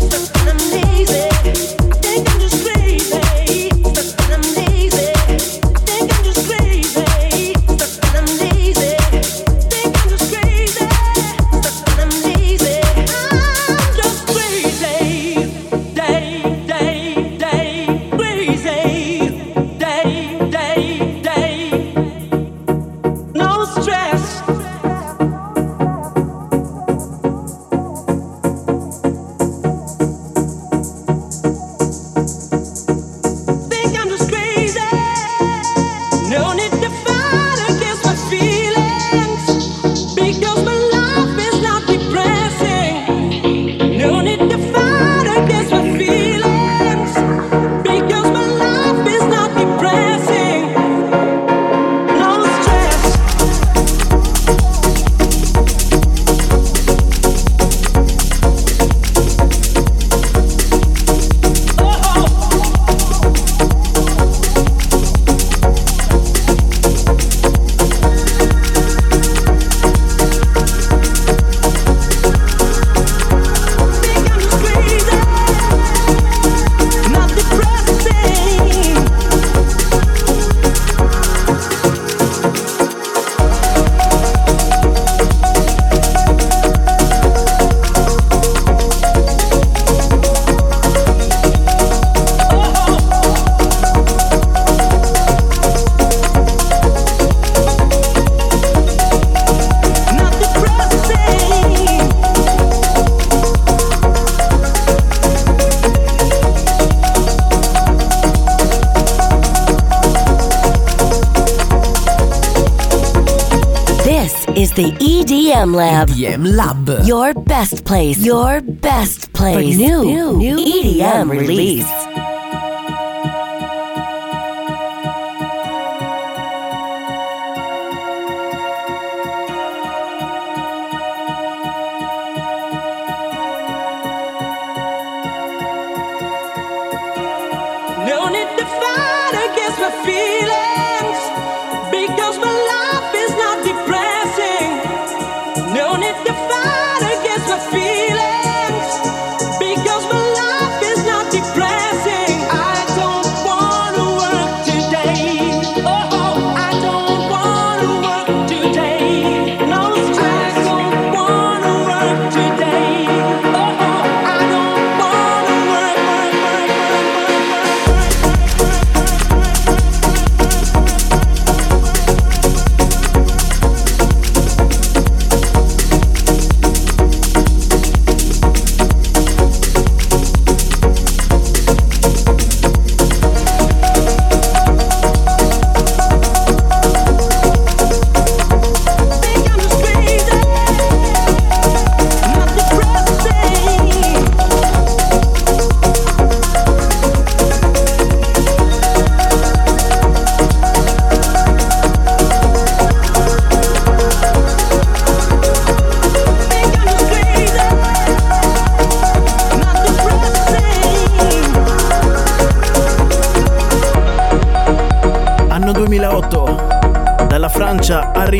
EDM 115.63 115.76
Lab. 115.76 116.10
EDM 116.10 116.58
Lab. 116.58 117.08
Your 117.08 117.34
best 117.34 117.86
place. 117.86 118.19
Your 118.19 118.60
best 118.60 119.32
place. 119.32 119.78
For 119.78 119.80
new, 119.80 120.04
new, 120.04 120.38
new 120.38 120.58
EDM, 120.58 120.99
EDM 120.99 121.30
release. 121.30 121.47
release. 121.47 122.03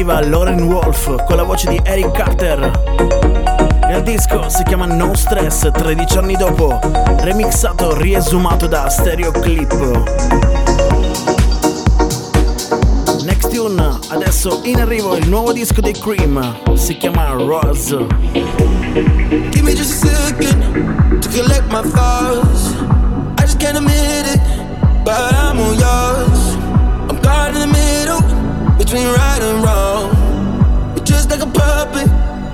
Arriva 0.04 0.28
Lauren 0.28 0.64
Wolf 0.64 1.24
con 1.26 1.38
la 1.38 1.44
voce 1.44 1.70
di 1.70 1.80
Eric 1.82 2.12
Carter. 2.12 2.72
Il 3.90 4.04
disco 4.04 4.50
si 4.50 4.62
chiama 4.64 4.86
No 4.86 5.16
Stress, 5.16 5.72
13 5.72 6.18
anni 6.18 6.36
dopo, 6.36 6.78
remixato, 7.20 7.96
riesumato 7.96 8.68
da 8.68 8.90
Stereo 8.90 9.32
Clip. 9.32 9.72
Next 13.24 13.50
tune, 13.50 14.00
adesso 14.10 14.60
in 14.64 14.82
arrivo 14.82 15.16
il 15.16 15.30
nuovo 15.30 15.54
disco 15.54 15.80
dei 15.80 15.94
Cream, 15.94 16.76
si 16.76 16.98
chiama 16.98 17.30
Rose. 17.32 18.06
Give 19.52 19.62
me 19.62 19.74
just 19.74 20.04
a 20.04 20.08
second 20.08 21.22
to 21.22 21.30
collect 21.30 21.72
my 21.72 21.82
thoughts. 21.82 22.74
I 23.38 23.44
just 23.44 23.58
can't 23.58 23.78
admit 23.78 24.26
it, 24.36 24.42
but 25.06 25.34
I'm 25.34 25.60
all 25.60 25.74
yours. 25.74 26.56
I'm 27.08 27.22
caught 27.22 27.54
in 27.54 27.60
the 27.60 27.68
middle 27.68 28.33
between 28.84 29.08
right 29.08 29.42
and 29.42 29.64
wrong. 29.64 30.12
You're 30.96 31.06
just 31.06 31.30
like 31.30 31.42
a 31.42 31.48
puppet, 31.48 32.08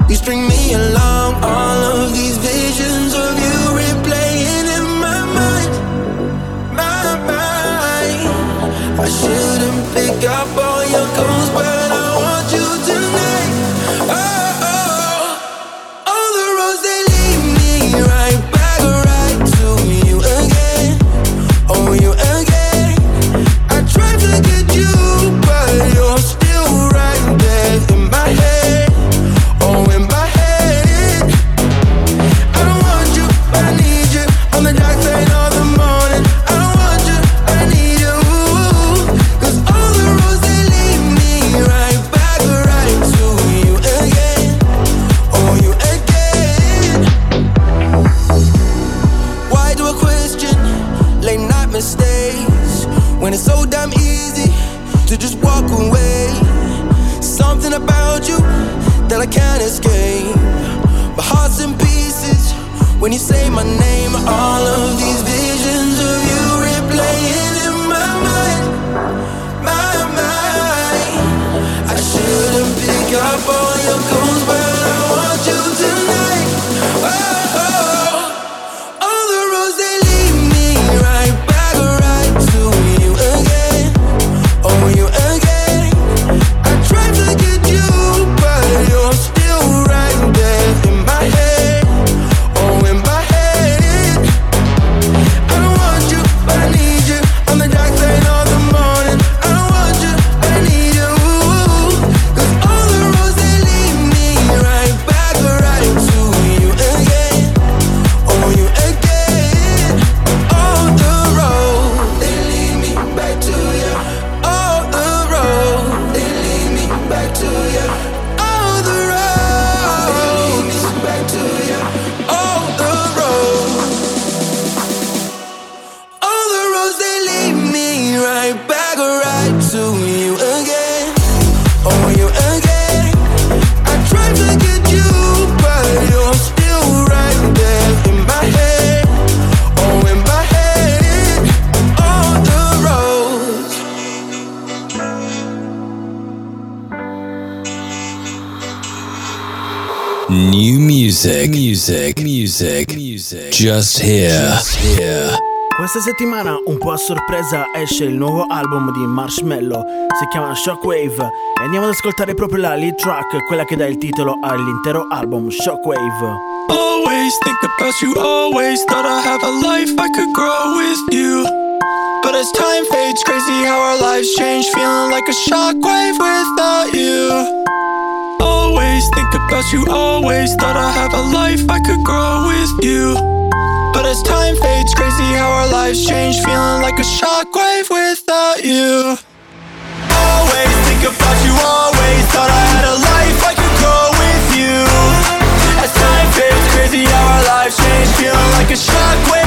you 0.08 0.15
string 0.15 0.48
me 0.48 0.74
along. 0.74 1.44
All 1.44 1.82
of 1.94 2.13
these 2.13 2.38
visions 2.38 3.13
of 3.15 3.32
you 3.44 3.58
replaying 3.84 4.65
in 4.78 4.86
my 5.06 5.22
mind, 5.38 5.72
my 6.82 7.04
mind. 7.30 8.22
I 9.06 9.08
shouldn't 9.20 9.84
pick 9.96 10.30
up 10.30 10.50
all 10.65 10.84
your 10.96 11.08
calls, 11.18 11.50
but 11.58 11.89
I 12.04 12.08
want 12.24 12.48
you 12.54 12.68
to 12.88 13.00
Oh, 13.12 13.18
music, 152.60 152.95
music. 152.95 153.51
Just 153.51 154.01
here. 154.01 154.30
Just 154.30 154.76
here. 154.76 155.38
Questa 155.78 156.01
settimana, 156.01 156.60
un 156.66 156.78
po' 156.78 156.91
a 156.91 156.97
sorpresa, 156.97 157.68
esce 157.74 158.03
il 158.03 158.16
nuovo 158.16 158.45
album 158.49 158.91
di 158.91 159.05
Marshmello, 159.05 159.82
si 160.20 160.28
chiama 160.28 160.53
Shockwave 160.53 161.30
e 161.57 161.64
andiamo 161.64 161.86
ad 161.86 161.93
ascoltare 161.93 162.34
proprio 162.34 162.60
la 162.60 162.76
lead 162.76 162.95
track, 162.95 163.45
quella 163.47 163.64
che 163.64 163.78
dà 163.78 163.86
il 163.86 163.97
titolo 163.97 164.39
all'intero 164.41 165.07
album, 165.10 165.49
Shockwave. 165.49 166.38
Always 166.68 167.38
think 167.43 167.64
about 167.64 167.93
you, 168.01 168.14
always 168.20 168.84
thought 168.84 169.05
I 169.05 169.22
have 169.26 169.41
a 169.41 169.51
life 169.66 169.91
I 169.97 170.10
could 170.10 170.34
grow 170.34 170.76
with 170.76 171.14
you. 171.14 171.43
But 172.22 172.36
as 172.36 172.51
time 172.51 172.84
fades, 172.91 173.24
crazy 173.24 173.64
how 173.64 173.80
our 173.80 174.01
lives 174.01 174.36
change, 174.36 174.66
feeling 174.74 175.12
like 175.12 175.28
a 175.30 175.36
shockwave 175.47 176.20
without 176.20 176.93
you. 176.93 177.59
About 179.50 179.74
you, 179.74 179.84
always 179.89 180.54
thought 180.62 180.78
I 180.78 180.91
have 180.93 181.12
a 181.12 181.26
life 181.34 181.66
I 181.74 181.82
could 181.82 182.06
grow 182.06 182.45
with 182.45 182.86
you. 182.86 183.18
But 183.97 184.06
as 184.06 184.22
time 184.22 184.56
fades, 184.62 184.93
crazy 184.93 185.26
how 185.34 185.50
our 185.50 185.68
lives 185.74 186.06
change, 186.06 186.38
feeling 186.45 186.86
like 186.86 187.02
a 187.02 187.08
shockwave 187.18 187.89
without 187.89 188.62
you. 188.62 189.18
Always 190.06 190.74
think 190.86 191.02
about 191.02 191.38
you, 191.41 191.58
always 191.66 192.24
thought 192.30 192.54
I 192.54 192.64
had 192.78 192.86
a 192.93 192.97
life 193.02 193.39
I 193.41 193.54
could 193.58 193.76
grow 193.82 194.06
with 194.22 194.45
you. 194.54 194.86
As 195.82 195.89
time 195.97 196.30
fades, 196.38 196.66
crazy 196.78 197.10
how 197.10 197.34
our 197.34 197.43
lives 197.50 197.74
change, 197.74 198.10
feeling 198.22 198.52
like 198.54 198.70
a 198.70 198.78
shockwave 198.78 199.39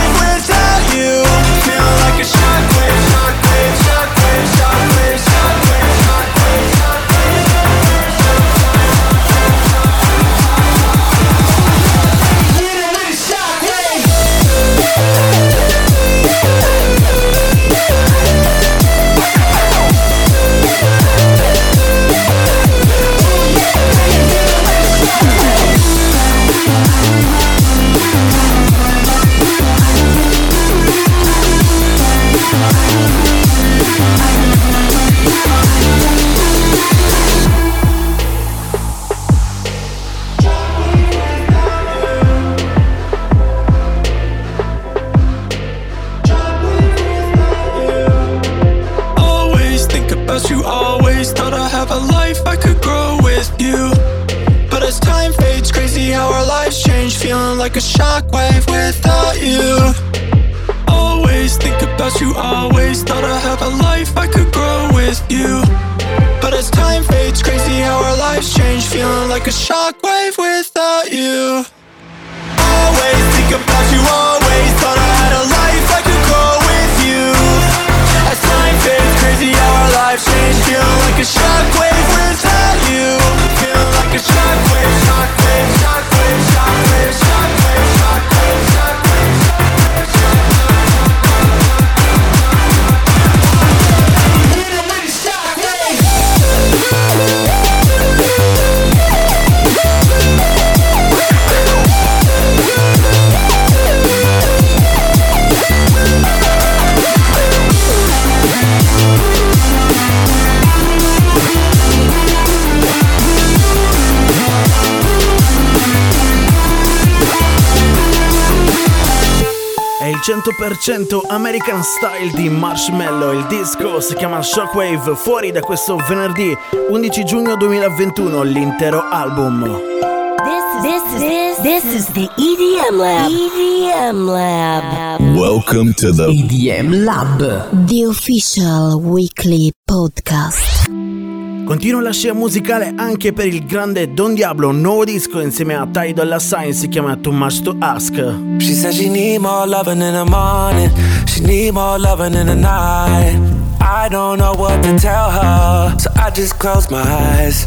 100% 120.85 121.27
American 121.29 121.81
Style 121.85 122.33
di 122.35 122.49
Marshmello, 122.49 123.31
il 123.31 123.47
disco 123.47 124.01
si 124.01 124.17
chiama 124.17 124.43
Shockwave, 124.43 125.15
fuori 125.15 125.53
da 125.53 125.61
questo 125.61 125.95
venerdì 126.09 126.53
11 126.91 127.25
giugno 127.25 127.55
2021, 127.55 128.43
l'intero 128.43 129.01
album. 129.09 129.63
This, 130.43 130.83
this, 130.83 131.21
this, 131.21 131.61
this 131.63 131.85
is 131.85 132.07
the 132.15 132.29
EDM 132.37 132.97
Lab. 132.97 133.31
EDM 133.31 134.27
Lab. 134.27 135.37
Welcome 135.37 135.93
to 135.99 136.11
the 136.11 136.27
EDM 136.27 137.05
Lab. 137.05 137.39
The 137.87 138.03
official 138.03 139.01
weekly 139.01 139.71
podcast. 139.89 140.82
Continua 141.73 142.03
la 142.03 142.13
scia 142.13 142.35
musicale 142.35 142.93
anche 142.95 143.33
per 143.33 143.47
il 143.47 143.65
grande 143.65 144.13
Don 144.13 144.35
Diablo, 144.35 144.69
un 144.69 144.83
nuovo 144.83 145.05
disco 145.05 145.41
insieme 145.41 145.75
a 145.75 145.89
Ty 145.91 146.13
Dolla 146.13 146.39
Sign, 146.39 146.71
si 146.73 146.87
chiama 146.89 147.17
Too 147.17 147.33
Much 147.33 147.63
to 147.63 147.75
Ask. 147.79 148.13
She 148.59 148.75
said 148.75 148.93
she 148.93 149.09
need 149.09 149.41
more 149.41 149.67
loving 149.67 150.03
in 150.03 150.13
the 150.13 150.23
morning. 150.23 150.91
She 151.25 151.41
need 151.41 151.73
more 151.73 151.99
loving 151.99 152.35
in 152.35 152.49
the 152.49 152.55
night. 152.55 153.72
I 153.95 154.09
don't 154.09 154.39
know 154.39 154.55
what 154.55 154.83
to 154.85 154.99
tell 154.99 155.31
her, 155.31 155.99
so 155.99 156.11
I 156.17 156.31
just 156.31 156.59
close 156.59 156.91
my 156.91 157.03
eyes. 157.03 157.67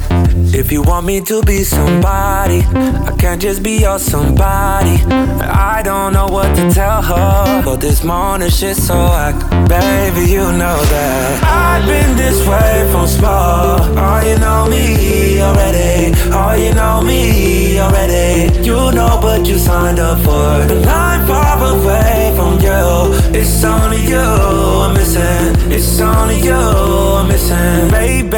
If 0.55 0.71
you 0.71 0.81
want 0.81 1.05
me 1.05 1.21
to 1.21 1.43
be 1.43 1.63
somebody, 1.63 2.61
I 3.09 3.15
can't 3.19 3.39
just 3.39 3.61
be 3.61 3.81
your 3.81 3.99
somebody. 3.99 4.95
I 5.43 5.83
don't 5.83 6.13
know 6.13 6.25
what 6.25 6.55
to 6.55 6.73
tell 6.73 7.03
her, 7.03 7.61
but 7.63 7.77
this 7.77 8.03
morning 8.03 8.49
shit 8.49 8.75
so 8.75 8.95
I, 8.95 9.33
baby, 9.69 10.31
you 10.31 10.45
know 10.61 10.79
that 10.93 11.43
I've 11.43 11.85
been 11.85 12.17
this 12.17 12.39
way 12.47 12.89
from 12.91 13.05
small. 13.05 13.77
Oh, 13.79 14.21
you 14.27 14.39
know 14.39 14.67
me 14.67 15.39
already. 15.41 16.11
Oh, 16.33 16.53
you 16.53 16.73
know 16.73 17.01
me 17.01 17.79
already. 17.79 18.65
You 18.65 18.91
know, 18.97 19.19
but 19.21 19.45
you 19.45 19.59
signed 19.59 19.99
up 19.99 20.17
for. 20.25 20.73
And 20.73 20.85
I'm 20.87 21.27
far 21.27 21.57
away 21.75 22.33
from 22.35 22.59
you. 22.61 22.64
It's 22.77 23.63
only 23.63 24.01
you 24.05 24.17
I'm 24.17 24.93
missing. 24.93 25.71
It's 25.71 25.99
only 26.01 26.39
you 26.41 26.53
I'm 26.53 27.27
missing. 27.27 27.89
Baby, 27.89 28.37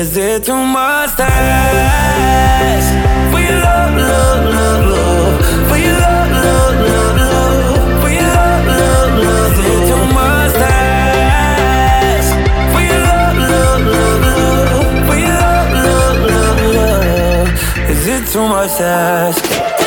is 0.00 0.16
it 0.16 0.44
too 0.44 0.54
much 0.54 1.14
to 1.16 1.24
ask? 1.24 2.90
For 3.32 3.40
your 3.40 3.60
love, 3.60 3.94
love, 3.94 4.44
love, 4.54 4.84
love. 4.90 5.34
For 5.68 5.78
your 5.78 5.94
love, 5.94 6.30
love, 6.34 6.76
love, 6.86 7.16
love. 7.20 8.02
For 8.02 8.10
your 8.10 8.26
love, 8.26 8.66
love, 8.66 9.12
love. 9.22 9.52
Is 9.52 9.66
it 9.70 9.80
too 9.90 10.04
much 10.18 10.52
to 10.54 10.68
ask? 10.92 12.30
For 12.72 12.82
your 12.82 13.00
love, 13.08 13.36
love, 13.38 13.82
love, 13.94 14.20
love. 14.26 15.06
For 15.08 15.18
your 15.18 15.54
love, 15.76 16.18
love, 16.26 16.58
love, 16.58 16.58
love. 16.74 17.90
Is 17.90 18.02
it 18.06 18.26
too 18.32 18.46
much 18.48 18.76
to 18.78 18.84
ask? 18.84 19.77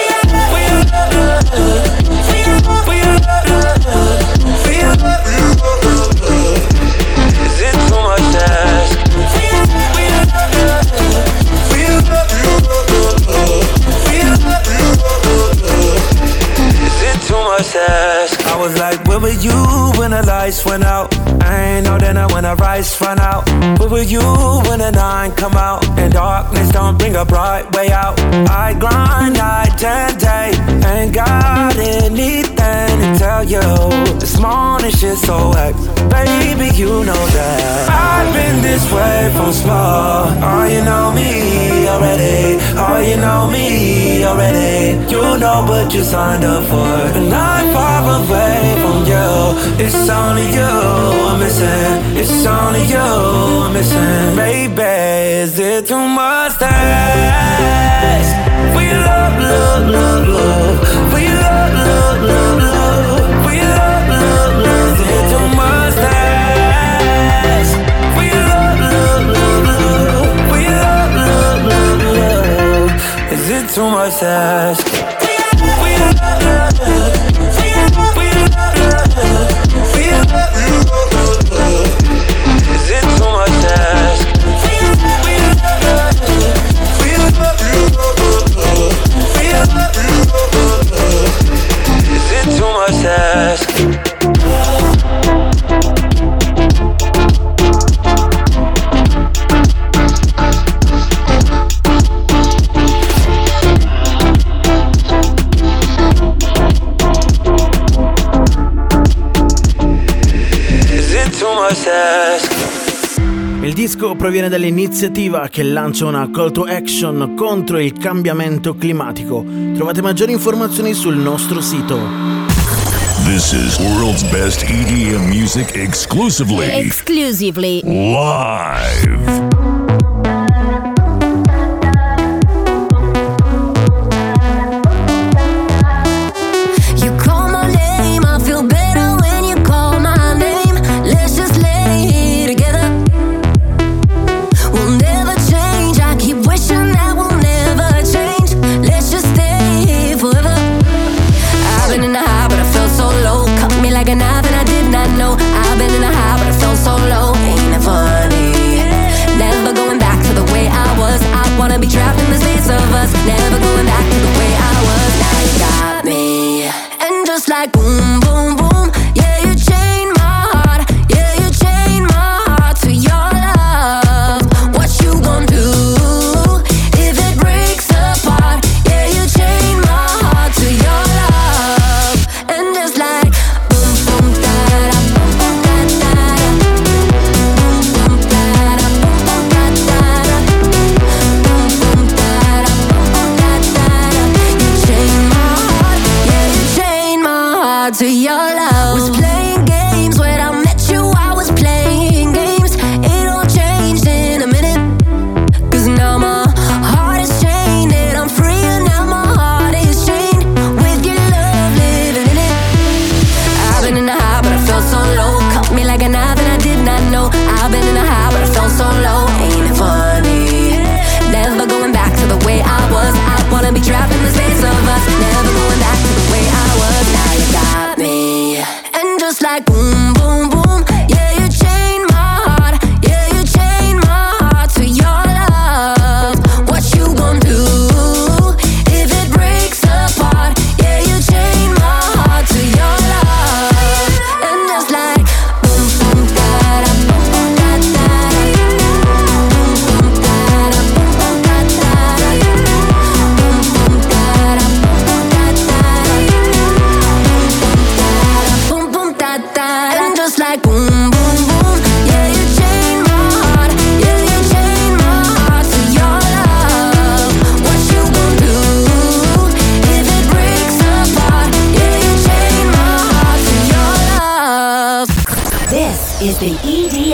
Ask? 17.69 18.39
I 18.47 18.59
was 18.59 18.77
like, 18.77 19.05
where 19.07 19.19
were 19.19 19.29
you 19.29 19.53
when 19.97 20.11
the 20.11 20.23
lights 20.25 20.65
went 20.65 20.83
out? 20.83 21.15
I 21.43 21.75
ain't 21.75 21.85
know 21.85 21.97
then 21.97 22.15
when 22.33 22.43
the 22.43 22.55
rice 22.55 22.99
run 23.01 23.19
out. 23.19 23.47
Where 23.79 23.89
were 23.89 24.01
you 24.01 24.21
when 24.67 24.79
the 24.79 24.91
nine 24.91 25.31
come 25.33 25.53
out? 25.53 25.87
And 25.99 26.13
darkness 26.13 26.71
don't 26.71 26.97
bring 26.97 27.15
a 27.15 27.25
bright 27.25 27.71
way 27.75 27.91
out. 27.91 28.19
I 28.49 28.73
grind 28.73 29.35
night 29.35 29.83
and 29.83 30.17
day. 30.19 30.51
Ain't 30.87 31.13
got 31.13 31.77
anything 31.77 32.99
to 33.01 33.19
tell 33.19 33.43
you. 33.43 33.61
This 34.19 34.39
morning 34.39 34.91
shit's 34.91 35.21
so 35.21 35.49
whack. 35.49 35.75
Baby, 36.09 36.75
you 36.75 37.03
know 37.05 37.23
that. 37.37 37.89
I've 37.89 38.33
been 38.33 38.61
this 38.61 38.85
way 38.91 39.31
from 39.35 39.51
small. 39.53 40.27
Oh, 40.49 40.65
you 40.65 40.83
know 40.83 41.11
me 41.13 41.87
already. 41.87 42.57
Oh, 42.83 42.99
you 42.99 43.17
know 43.17 43.49
me 43.51 44.23
already. 44.23 44.97
You 45.11 45.37
know, 45.37 45.63
but 45.67 45.93
you 45.93 46.03
signed 46.03 46.43
up 46.43 46.63
for. 46.65 47.17
And 47.17 47.33
I'm 47.33 47.50
far 47.73 48.03
away 48.19 48.59
from 48.81 48.97
you. 49.11 49.29
It's 49.83 50.09
only 50.09 50.47
you 50.57 50.71
I'm 51.29 51.39
missing. 51.39 52.17
It's 52.21 52.45
only 52.45 52.83
you 52.93 52.97
I'm 52.97 53.73
missing. 53.73 54.35
Baby, 54.35 54.81
is 55.43 55.57
it 55.59 55.87
too 55.87 56.07
much 56.07 56.57
to 56.59 56.65
ask? 56.65 58.31
Your 58.81 58.97
love, 59.07 59.35
love, 59.39 59.83
love, 59.95 60.27
love. 60.27 60.77
Your 61.21 61.35
love, 61.35 61.73
love, 61.79 62.19
love, 62.29 62.59
love. 62.61 63.53
Your 63.53 63.65
love, 63.79 64.05
love, 64.11 64.53
love. 64.65 64.89
Is 64.91 65.07
it 65.15 65.23
too 65.31 65.47
much 65.59 65.95
to 66.03 66.09
ask? 67.51 67.73
Your 68.29 68.41
love, 68.51 68.79
love, 68.83 69.23
love, 69.35 69.61
love. 69.67 70.27
Your 70.65 70.75
love, 70.85 71.11
love, 71.27 71.61
love, 71.67 72.05
love. 72.05 73.33
Is 73.33 73.45
it 73.49 73.65
too 73.73 73.87
much 73.89 74.13
to 74.19 74.25
ask? 74.25 74.85
Your 74.91 75.51
love, 75.61 76.15
love, 76.21 76.43
love. 76.43 76.70
Il 113.63 113.73
disco 113.73 114.15
proviene 114.15 114.47
dall'iniziativa 114.47 115.47
che 115.47 115.63
lancia 115.63 116.05
una 116.05 116.29
call 116.29 116.51
to 116.51 116.63
action 116.63 117.33
contro 117.35 117.79
il 117.79 117.93
cambiamento 117.93 118.75
climatico. 118.75 119.43
Trovate 119.73 120.01
maggiori 120.03 120.33
informazioni 120.33 120.93
sul 120.93 121.15
nostro 121.15 121.61
sito. 121.61 122.30
This 123.31 123.53
is 123.53 123.79
world's 123.79 124.23
best 124.23 124.59
EDM 124.65 125.29
music 125.29 125.75
exclusively 125.75 126.65
Exclusively. 126.69 127.81
live. 127.81 129.60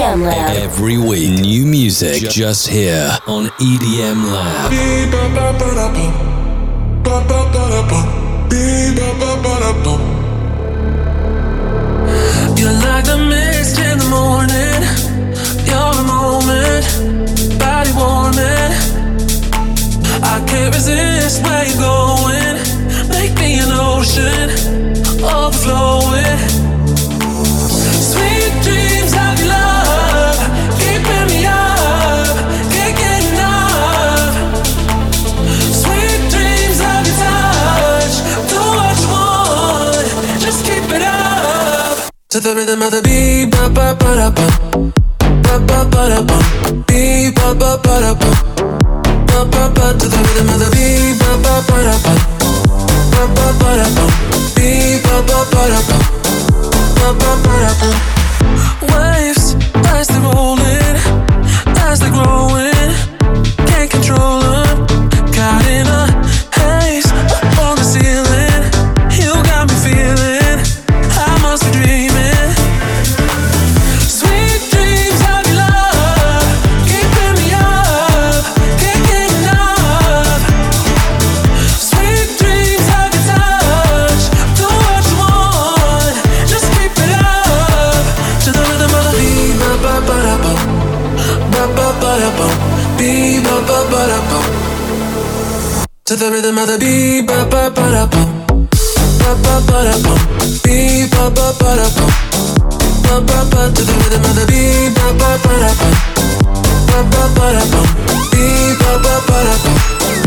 EDM 0.07 0.23
Lab. 0.23 0.55
Every 0.57 0.97
week, 0.97 1.39
new 1.41 1.65
music 1.65 2.29
just 2.29 2.67
here 2.67 3.17
on 3.27 3.47
EDM 3.59 4.31
Lab. 4.31 4.71
You're 12.57 12.71
like 12.71 13.05
the 13.05 13.17
mist 13.17 13.79
in 13.79 13.97
the 13.99 14.05
morning. 14.09 14.81
You're 15.67 15.93
the 15.93 16.03
moment, 16.07 16.85
body 17.59 17.91
warming. 17.91 18.71
I 20.23 20.43
can't 20.47 20.73
resist 20.73 21.43
where 21.43 21.65
you're 21.67 21.81
going. 21.81 22.55
Make 23.09 23.33
me 23.37 23.59
an 23.59 23.71
ocean, 23.71 24.49
overflowing. 25.21 26.39
Sweet 28.11 28.53
dreams 28.63 29.13
of 29.13 29.39
your 29.39 29.49
love, 29.49 29.76
To 42.29 42.39
the 42.41 42.53
rhythm 42.55 42.81
of 42.81 42.91
the 42.91 43.01
beat, 43.01 43.51
ba 43.51 43.69
ba 43.69 43.95
ba 43.95 44.15
da 44.19 44.29
bum, 44.29 44.91
ba 45.43 45.55
ba 45.67 45.79
ba 45.89 46.01
da 46.11 46.19
bum, 46.21 46.83
beat 46.85 47.33
ba 47.35 47.55
ba 47.55 47.79
ba 47.81 47.95
da 48.03 48.13
bum, 48.19 48.35
ba 49.27 49.45
ba 49.47 49.63
ba. 49.71 49.85
To 49.97 50.07
the 50.11 50.19
rhythm 50.27 50.49
of 50.51 50.59
the 50.59 50.67
beat, 50.75 51.15
ba 51.23 51.31
ba 51.39 51.55
ba 51.67 51.77
da 51.87 51.95
bum, 52.03 52.19
ba 53.15 53.23
ba 53.31 53.47
ba 53.59 53.69
da 53.79 53.87
bum, 53.95 54.11
beat 54.55 54.99
ba 55.07 55.17
ba 55.23 55.39
ba 55.51 55.63
da 55.71 55.79
ba 55.87 55.97
ba 57.15 57.31
ba 57.43 57.53
da 57.63 57.71
bum. 57.79 57.95
Waves 58.91 59.55
as 59.95 60.07
they 60.11 60.19
rolling, 60.19 60.97
as 61.87 61.99
they 62.03 62.11
growing, 62.11 62.91
can't 63.71 63.89
control. 63.89 64.43
Caught 65.31 65.65
in 65.71 65.87
a 65.87 66.01
rhythm 96.47 96.59
of 96.59 96.67
the 96.67 96.77
beat, 96.79 97.27
ba 97.27 97.45
ba 97.51 97.69
ba 97.75 97.85
da 97.91 98.05
bum, 98.07 98.29
ba 99.19 99.31
ba 99.43 99.55
ba 99.67 99.77
da 99.83 99.95
bum, 100.03 100.19
beat 100.63 101.11
ba 101.11 101.29
ba 101.35 101.47
ba 101.59 101.75
da 101.75 101.87
bum, 101.95 102.11
ba 103.03 103.15
ba 103.27 103.39
ba. 103.51 103.61
To 103.75 103.81
the 103.83 103.93
rhythm 103.99 104.47
beat, 104.47 104.95
ba 104.95 105.07
ba 105.19 105.29
ba 105.43 105.53
da 105.61 105.71
bum, 105.79 105.95
ba 106.87 106.99
ba 107.11 107.23
ba 107.35 107.45
da 107.55 107.63
bum, 107.71 107.87
beat 108.31 108.79
ba 108.79 108.91
ba 109.03 109.15
ba 109.27 109.37
da 109.47 109.55
bum. 109.63 110.26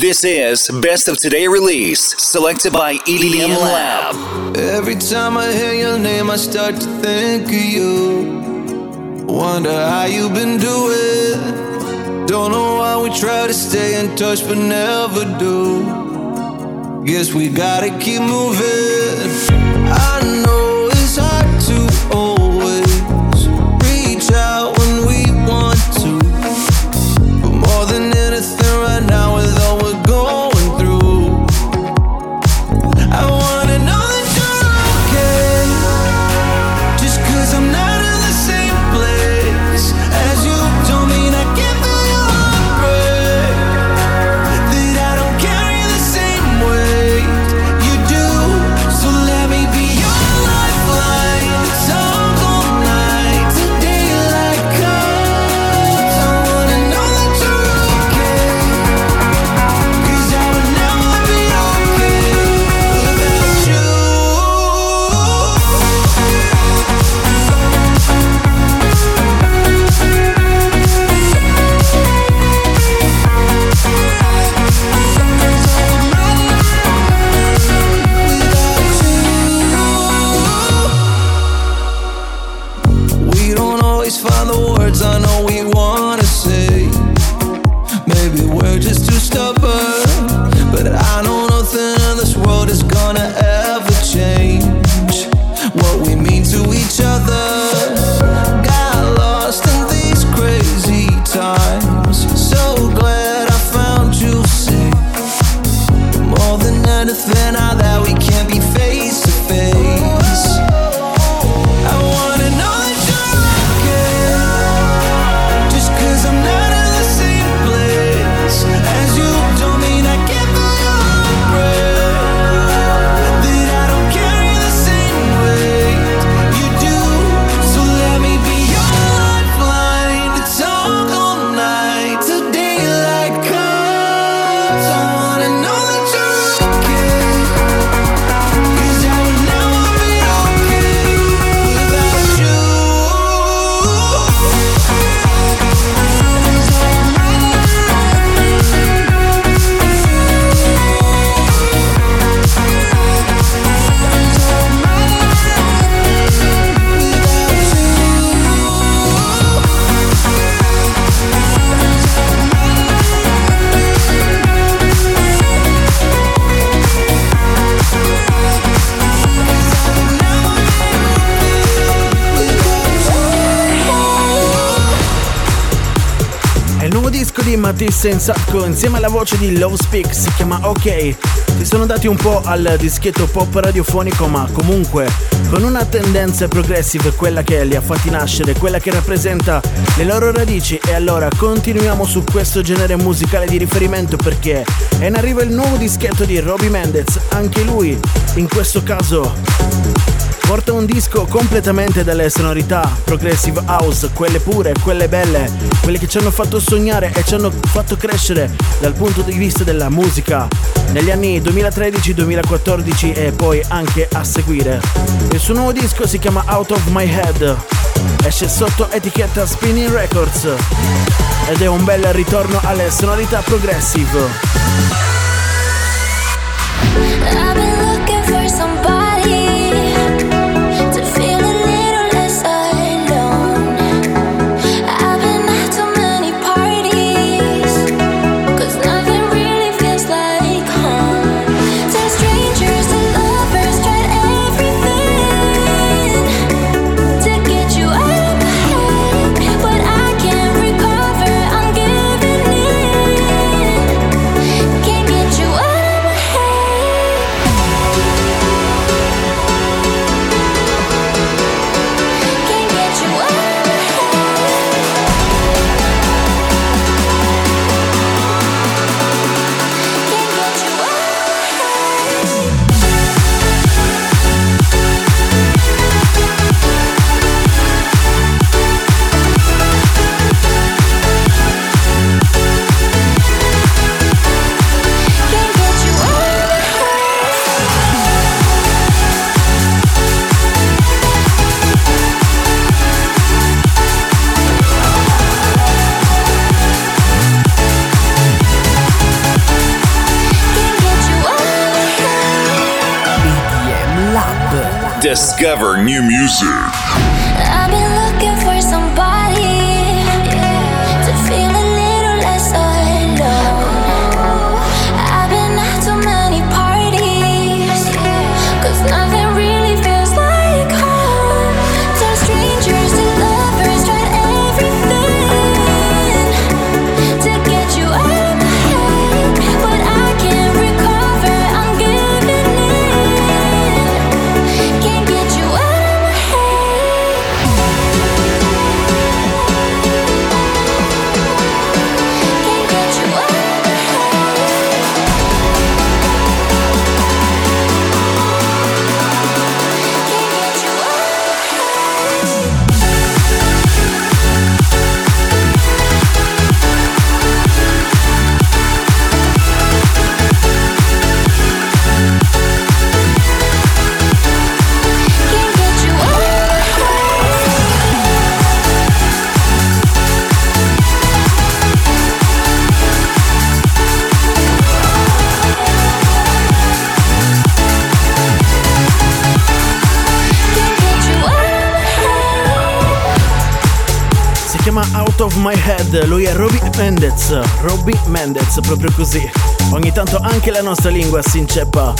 This 0.00 0.24
is 0.24 0.70
Best 0.80 1.06
of 1.08 1.18
Today 1.18 1.46
release, 1.46 2.14
selected 2.16 2.72
by 2.72 2.94
EDM 2.94 3.54
Lab. 3.60 4.56
Every 4.56 4.94
time 4.94 5.36
I 5.36 5.52
hear 5.52 5.74
your 5.74 5.98
name, 5.98 6.30
I 6.30 6.36
start 6.36 6.76
to 6.76 6.86
think 7.02 7.44
of 7.44 7.52
you. 7.52 9.24
Wonder 9.26 9.70
how 9.70 10.06
you've 10.06 10.32
been 10.32 10.56
doing. 10.58 12.26
Don't 12.26 12.52
know 12.52 12.76
why 12.76 13.02
we 13.02 13.10
try 13.20 13.46
to 13.46 13.52
stay 13.52 14.00
in 14.00 14.16
touch, 14.16 14.42
but 14.48 14.56
never 14.56 15.26
do. 15.38 17.04
Guess 17.04 17.34
we 17.34 17.50
gotta 17.50 17.90
keep 17.98 18.22
moving. 18.22 19.01
Insatko 178.08 178.64
insieme 178.64 178.96
alla 178.96 179.08
voce 179.08 179.38
di 179.38 179.58
Love 179.58 179.76
Speak 179.76 180.14
si 180.14 180.32
chiama 180.34 180.58
OK. 180.62 181.14
Si 181.58 181.64
sono 181.64 181.86
dati 181.86 182.06
un 182.06 182.16
po' 182.16 182.40
al 182.44 182.76
dischetto 182.78 183.26
pop 183.26 183.54
radiofonico 183.54 184.26
ma 184.26 184.48
comunque 184.52 185.06
con 185.48 185.62
una 185.62 185.84
tendenza 185.84 186.48
progressive, 186.48 187.12
quella 187.12 187.42
che 187.42 187.64
li 187.64 187.76
ha 187.76 187.80
fatti 187.80 188.10
nascere, 188.10 188.54
quella 188.54 188.78
che 188.78 188.90
rappresenta 188.90 189.60
le 189.96 190.04
loro 190.04 190.32
radici 190.32 190.80
e 190.84 190.94
allora 190.94 191.28
continuiamo 191.36 192.04
su 192.04 192.24
questo 192.24 192.62
genere 192.62 192.96
musicale 192.96 193.46
di 193.46 193.58
riferimento 193.58 194.16
perché 194.16 194.64
è 194.98 195.06
in 195.06 195.14
arrivo 195.14 195.42
il 195.42 195.50
nuovo 195.50 195.76
dischetto 195.76 196.24
di 196.24 196.40
Robbie 196.40 196.70
Mendez, 196.70 197.18
anche 197.28 197.62
lui 197.62 197.98
in 198.34 198.48
questo 198.48 198.82
caso 198.82 199.34
porta 200.52 200.74
un 200.74 200.84
disco 200.84 201.24
completamente 201.24 202.04
dalle 202.04 202.28
sonorità 202.28 202.86
progressive 203.04 203.62
house, 203.64 204.10
quelle 204.12 204.38
pure, 204.38 204.74
quelle 204.82 205.08
belle, 205.08 205.50
quelle 205.80 205.98
che 205.98 206.06
ci 206.06 206.18
hanno 206.18 206.30
fatto 206.30 206.60
sognare 206.60 207.10
e 207.14 207.24
ci 207.24 207.32
hanno 207.32 207.50
fatto 207.50 207.96
crescere 207.96 208.50
dal 208.78 208.92
punto 208.92 209.22
di 209.22 209.32
vista 209.32 209.64
della 209.64 209.88
musica 209.88 210.46
negli 210.90 211.10
anni 211.10 211.40
2013-2014 211.40 213.16
e 213.16 213.32
poi 213.32 213.64
anche 213.68 214.06
a 214.12 214.22
seguire. 214.24 214.78
Il 215.30 215.40
suo 215.40 215.54
nuovo 215.54 215.72
disco 215.72 216.06
si 216.06 216.18
chiama 216.18 216.44
Out 216.46 216.72
of 216.72 216.86
My 216.88 217.08
Head, 217.08 217.56
esce 218.22 218.46
sotto 218.46 218.90
etichetta 218.90 219.46
Spinning 219.46 219.90
Records 219.90 220.46
ed 221.48 221.62
è 221.62 221.66
un 221.66 221.82
bel 221.82 222.04
ritorno 222.12 222.60
alle 222.62 222.90
sonorità 222.90 223.40
progressive. 223.40 224.20
Discover 305.02 305.82
new 305.82 306.00
music. 306.00 306.72
Of 385.32 385.36
My 385.36 385.54
Head, 385.54 386.04
lui 386.06 386.24
è 386.24 386.34
Robbie 386.34 386.60
Mendez, 386.76 387.38
Robbie 387.60 387.98
Mendez, 388.06 388.58
proprio 388.60 388.90
così. 388.92 389.30
Ogni 389.70 389.92
tanto 389.92 390.18
anche 390.20 390.50
la 390.50 390.60
nostra 390.62 390.90
lingua 390.90 391.22
si 391.22 391.38
inceppa, 391.38 391.94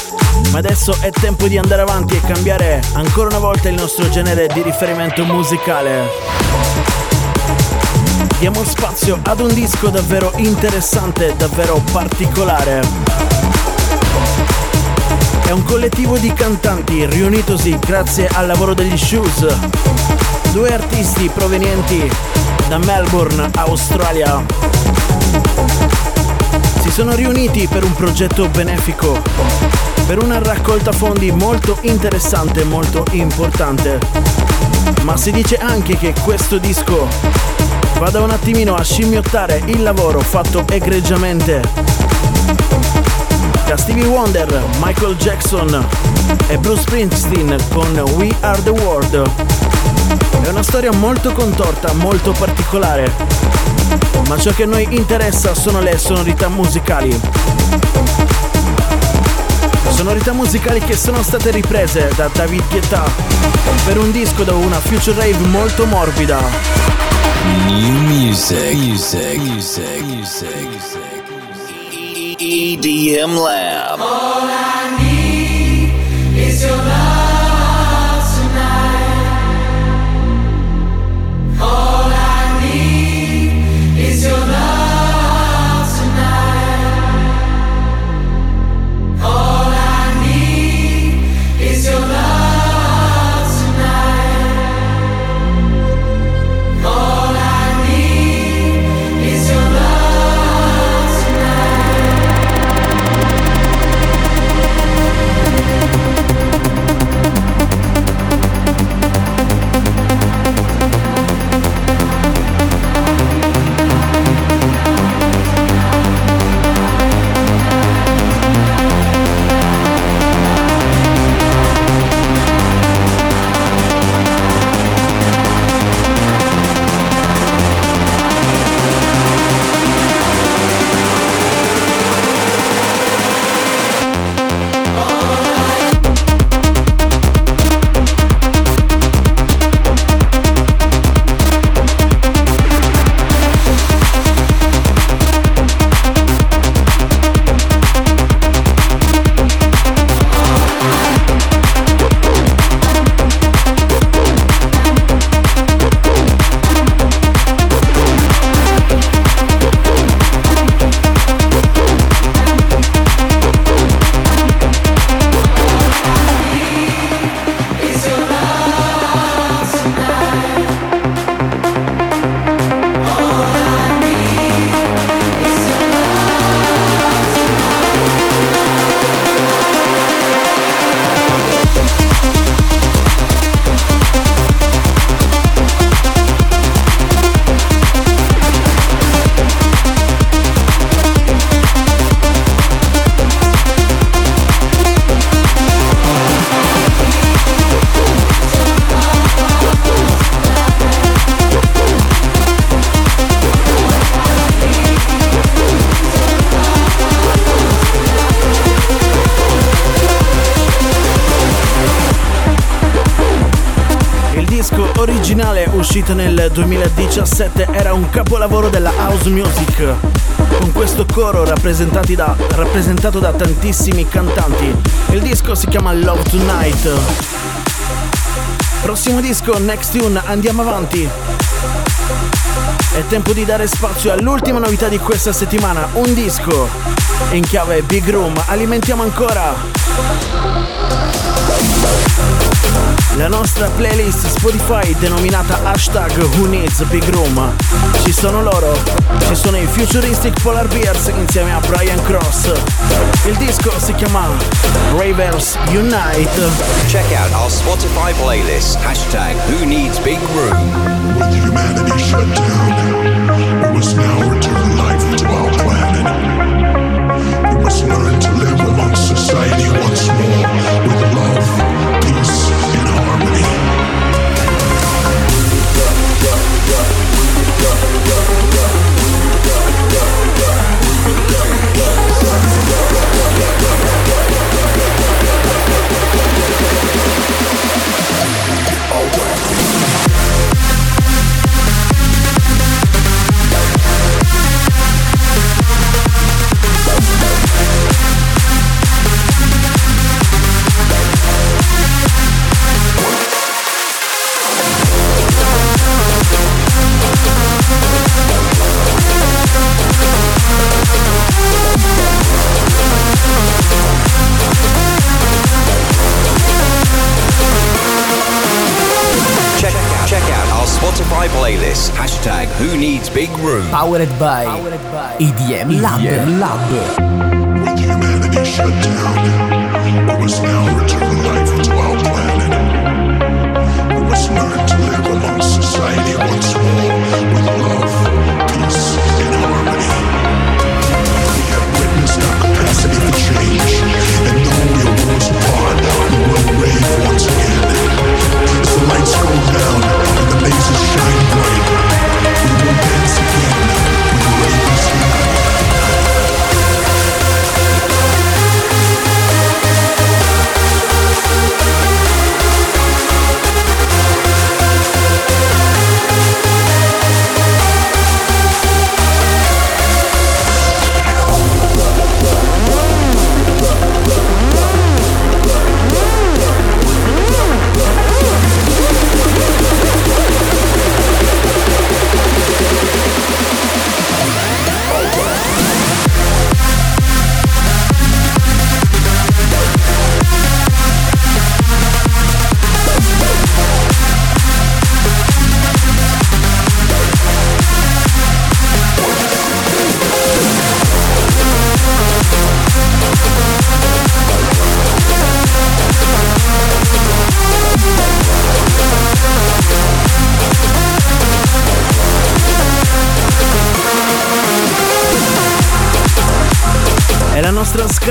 ma 0.50 0.58
adesso 0.58 0.94
è 1.00 1.10
tempo 1.10 1.46
di 1.46 1.56
andare 1.56 1.82
avanti 1.82 2.16
e 2.16 2.20
cambiare 2.20 2.82
ancora 2.94 3.28
una 3.28 3.38
volta 3.38 3.68
il 3.68 3.74
nostro 3.74 4.08
genere 4.10 4.48
di 4.52 4.62
riferimento 4.62 5.24
musicale. 5.24 6.08
Diamo 8.38 8.64
spazio 8.64 9.18
ad 9.22 9.40
un 9.40 9.52
disco 9.54 9.88
davvero 9.88 10.32
interessante, 10.36 11.34
davvero 11.36 11.82
particolare. 11.92 12.82
È 15.44 15.50
un 15.50 15.62
collettivo 15.64 16.18
di 16.18 16.32
cantanti 16.32 17.06
riunitosi 17.06 17.78
grazie 17.78 18.28
al 18.32 18.46
lavoro 18.46 18.74
degli 18.74 18.96
Shoes. 18.96 19.46
Due 20.52 20.72
artisti 20.72 21.30
provenienti 21.32 22.10
da 22.72 22.78
Melbourne, 22.78 23.50
Australia. 23.56 24.42
Si 26.80 26.90
sono 26.90 27.14
riuniti 27.14 27.68
per 27.68 27.84
un 27.84 27.92
progetto 27.92 28.48
benefico, 28.48 29.20
per 30.06 30.22
una 30.22 30.38
raccolta 30.38 30.90
fondi 30.90 31.30
molto 31.32 31.76
interessante 31.82 32.64
molto 32.64 33.04
importante. 33.10 33.98
Ma 35.02 35.18
si 35.18 35.32
dice 35.32 35.58
anche 35.58 35.98
che 35.98 36.14
questo 36.22 36.56
disco 36.56 37.06
vada 37.98 38.22
un 38.22 38.30
attimino 38.30 38.74
a 38.74 38.82
scimmiottare 38.82 39.60
il 39.66 39.82
lavoro 39.82 40.20
fatto 40.20 40.64
egregiamente 40.66 41.60
da 43.66 43.76
Stevie 43.76 44.06
Wonder, 44.06 44.62
Michael 44.82 45.16
Jackson 45.16 45.86
e 46.46 46.56
Bruce 46.56 46.80
Springsteen 46.80 47.54
con 47.68 47.94
We 48.16 48.34
Are 48.40 48.62
the 48.62 48.70
World. 48.70 49.71
È 50.42 50.48
una 50.48 50.62
storia 50.64 50.90
molto 50.92 51.32
contorta, 51.32 51.92
molto 51.92 52.32
particolare, 52.32 53.12
ma 54.26 54.36
ciò 54.38 54.50
che 54.50 54.64
a 54.64 54.66
noi 54.66 54.86
interessa 54.90 55.54
sono 55.54 55.80
le 55.80 55.96
sonorità 55.98 56.48
musicali. 56.48 57.18
Sonorità 59.90 60.32
musicali 60.32 60.80
che 60.80 60.96
sono 60.96 61.22
state 61.22 61.52
riprese 61.52 62.10
da 62.16 62.28
David 62.32 62.64
Guetta 62.68 63.08
per 63.84 63.98
un 63.98 64.10
disco 64.10 64.42
da 64.42 64.54
una 64.54 64.80
future 64.80 65.16
rave 65.16 65.46
molto 65.46 65.86
morbida. 65.86 66.40
New 67.66 67.92
music, 68.00 68.74
music, 68.74 69.38
music, 69.38 70.02
music, 70.02 70.82
music. 71.28 72.40
EDM 72.40 73.34
Lab. 73.34 75.11
2017 217.12 217.68
era 217.72 217.92
un 217.92 218.08
capolavoro 218.08 218.70
della 218.70 218.90
house 218.96 219.28
music, 219.28 219.94
con 220.58 220.72
questo 220.72 221.04
coro 221.04 221.44
da, 221.44 222.34
rappresentato 222.48 223.18
da 223.18 223.32
tantissimi 223.32 224.08
cantanti. 224.08 224.74
Il 225.10 225.20
disco 225.20 225.54
si 225.54 225.66
chiama 225.66 225.92
Love 225.92 226.22
Tonight. 226.22 226.90
Prossimo 228.80 229.20
disco, 229.20 229.58
Next 229.58 229.94
Tune, 229.94 230.22
andiamo 230.24 230.62
avanti. 230.62 231.06
È 232.94 233.06
tempo 233.08 233.34
di 233.34 233.44
dare 233.44 233.66
spazio 233.66 234.10
all'ultima 234.10 234.58
novità 234.58 234.88
di 234.88 234.96
questa 234.96 235.34
settimana, 235.34 235.86
un 235.92 236.14
disco 236.14 236.66
in 237.32 237.42
chiave 237.42 237.82
Big 237.82 238.08
Room. 238.08 238.42
Alimentiamo 238.46 239.02
ancora 239.02 239.54
la 243.16 243.28
nostra 243.28 243.68
playlist 243.76 244.26
Spotify 244.26 244.94
denominata 244.98 245.58
hashtag 245.64 246.10
Who 246.36 246.46
Needs 246.46 246.82
Big 246.84 247.04
Room. 247.10 247.52
Ci 248.04 248.12
sono 248.12 248.42
loro, 248.42 248.76
ci 249.26 249.34
sono 249.34 249.56
i 249.56 249.66
Futuristic 249.66 250.40
Polar 250.40 250.66
Bears 250.68 251.08
insieme 251.08 251.52
a 251.52 251.60
Brian 251.60 252.02
Cross. 252.04 252.52
Il 253.26 253.36
disco 253.36 253.72
si 253.78 253.94
chiama 253.94 254.28
Ravers 254.96 255.56
Unite. 255.68 256.30
Check 256.88 257.10
out 257.12 257.32
our 257.32 257.50
Spotify 257.50 258.14
playlist 258.22 258.76
hashtag 258.82 259.36
Who 259.48 259.64
Needs 259.64 259.98
Big 259.98 260.18
Room. 260.34 260.92
With 261.16 261.34
humanity 261.34 261.98
shut 261.98 262.26
down, 262.34 263.62
we 263.62 263.72
must 263.72 263.96
now 263.96 264.30
return 264.30 264.76
life 264.76 265.16
to 265.16 265.26
our 265.26 265.50
planet. 265.62 266.06
We 267.54 267.62
must 267.62 267.84
learn 267.86 268.18
to 268.20 268.30
live 268.32 268.60
amongst 268.60 269.08
society 269.08 269.68
once 269.80 270.08
more 270.08 270.46
with 270.86 271.02
love, 271.14 272.00
peace, 272.00 272.61
harmony. 273.12 273.61
Playlist. 321.42 321.90
Hashtag 321.98 322.46
Who 322.62 322.78
Needs 322.78 323.10
Big 323.10 323.30
Room. 323.42 323.66
Powered 323.70 324.08
by, 324.16 324.44
Powered 324.44 324.78
by 324.94 325.16
EDM 325.18 325.82
Lab. 325.82 325.98
EDM 325.98 326.38
Lab. 326.38 326.62
With 326.70 327.80
humanity 327.82 328.44
shut 328.46 328.70
down, 328.86 329.18
we 329.82 330.22
must 330.22 330.40
now 330.40 330.62
return 330.78 331.16
life 331.26 331.52
to 331.66 331.70
our 331.82 331.96
planet. 332.06 332.52
We 333.90 334.00
must 334.06 334.30
learn 334.30 334.60
to 334.70 334.76
live 334.86 335.06
amongst 335.16 335.50
society 335.62 336.14
once 336.30 336.54
more 336.62 336.94
with 337.34 337.48
love, 337.58 337.94
peace, 338.46 338.86
and 339.26 339.34
harmony. 339.42 339.90
We 341.34 341.42
have 341.50 341.66
witnessed 341.74 342.22
our 342.22 342.36
capacity 342.38 342.98
for 343.02 343.14
change, 343.26 343.72
and 344.30 344.38
though 344.46 344.62
we 344.70 344.80
are 344.86 344.94
worlds 344.94 345.26
apart, 345.34 345.78
we 346.06 346.18
will 346.30 346.46
rave 346.62 346.86
once 347.08 347.26
again. 347.26 347.41
The 348.72 348.86
lights 348.88 349.14
go 349.20 349.28
down 349.28 349.80
and 349.84 350.28
the 350.32 350.36
mazes 350.40 350.80
shine 350.92 351.24
bright. 351.32 351.66
We 352.40 352.52
will 352.56 352.78
dance 352.80 353.16
again. 353.20 353.68
We 354.16 354.32
will 354.40 354.81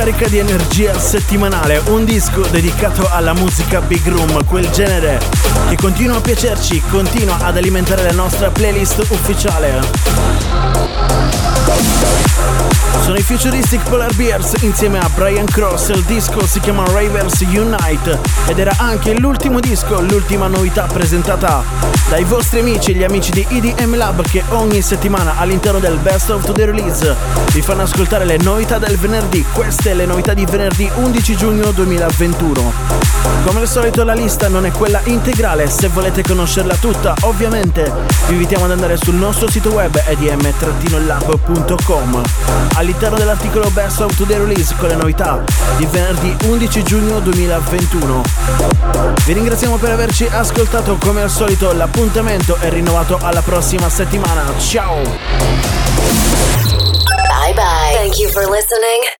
scarica 0.02 0.28
di 0.28 0.40
energia 0.40 0.98
settimanale, 0.98 1.80
un 1.90 2.06
disco 2.06 2.42
dedicato 2.48 3.08
alla 3.08 3.34
musica 3.34 3.82
Big 3.82 4.04
Room, 4.08 4.44
quel 4.46 4.68
genere 4.72 5.20
che 5.70 5.76
continua 5.76 6.18
a 6.18 6.22
piacerci, 6.22 6.82
continua 6.90 7.38
ad 7.38 7.56
alimentare 7.56 8.02
la 8.02 8.12
nostra 8.12 8.50
playlist 8.50 8.98
ufficiale. 9.10 9.82
Sono 13.02 13.18
i 13.18 13.22
Futuristic 13.24 13.82
Polar 13.90 14.14
Bears 14.16 14.54
insieme 14.62 15.00
a 15.00 15.10
Brian 15.16 15.46
Cross, 15.46 15.90
il 15.90 16.04
disco 16.04 16.46
si 16.46 16.60
chiama 16.60 16.84
Ravers 16.86 17.42
Unite 17.42 18.20
ed 18.48 18.60
era 18.60 18.74
anche 18.78 19.18
l'ultimo 19.18 19.60
disco, 19.60 20.00
l'ultima 20.02 20.48
novità 20.48 20.86
presentata 20.86 21.64
dai 22.10 22.24
vostri 22.24 22.60
amici, 22.60 22.94
gli 22.94 23.04
amici 23.04 23.32
di 23.32 23.46
EDM 23.50 23.96
Lab 23.96 24.22
che 24.22 24.44
ogni 24.50 24.82
settimana 24.82 25.38
all'interno 25.38 25.80
del 25.80 25.98
Best 25.98 26.30
of 26.30 26.52
the 26.54 26.66
Release 26.66 27.16
vi 27.52 27.62
fanno 27.62 27.82
ascoltare 27.82 28.24
le 28.24 28.38
novità 28.38 28.78
del 28.78 28.98
venerdì, 28.98 29.44
queste 29.52 29.94
le 29.94 30.06
novità 30.06 30.34
di 30.34 30.46
venerdì 30.46 30.90
11 30.94 31.36
giugno 31.36 31.72
2021. 31.72 33.01
Come 33.46 33.62
al 33.62 33.68
solito 33.68 34.04
la 34.04 34.14
lista 34.14 34.48
non 34.48 34.66
è 34.66 34.72
quella 34.72 35.02
integrale, 35.06 35.70
se 35.70 35.88
volete 35.88 36.22
conoscerla 36.24 36.76
tutta 36.76 37.14
ovviamente 37.22 37.92
vi 38.28 38.34
invitiamo 38.34 38.66
ad 38.66 38.72
andare 38.72 38.98
sul 38.98 39.16
nostro 39.16 39.50
sito 39.50 39.72
web 39.72 40.00
edm-lab.com 40.06 40.62
all'interno 42.76 43.18
dell'articolo 43.18 43.70
Best 43.72 44.00
of 44.02 44.16
Today 44.16 44.38
Release 44.38 44.76
con 44.78 44.90
le 44.90 44.96
novità 44.96 45.44
di 45.78 45.86
venerdì 45.86 46.36
11 46.46 46.84
giugno 46.84 47.20
2021. 47.20 48.24
Vi 49.26 49.34
ringraziamo 49.34 49.78
per 49.78 49.92
averci 49.92 50.28
ascoltato, 50.32 50.98
come 50.98 51.22
al 51.22 51.30
solito 51.30 51.74
l'appuntamento 51.74 52.58
è 52.60 52.70
rinnovato 52.70 53.18
alla 53.22 53.42
prossima 53.42 53.90
settimana. 53.90 54.44
Ciao! 54.58 55.02
Bye 57.42 57.54
bye. 57.54 57.96
Thank 57.96 58.20
you 58.20 58.30
for 58.30 58.48
listening. 58.48 59.11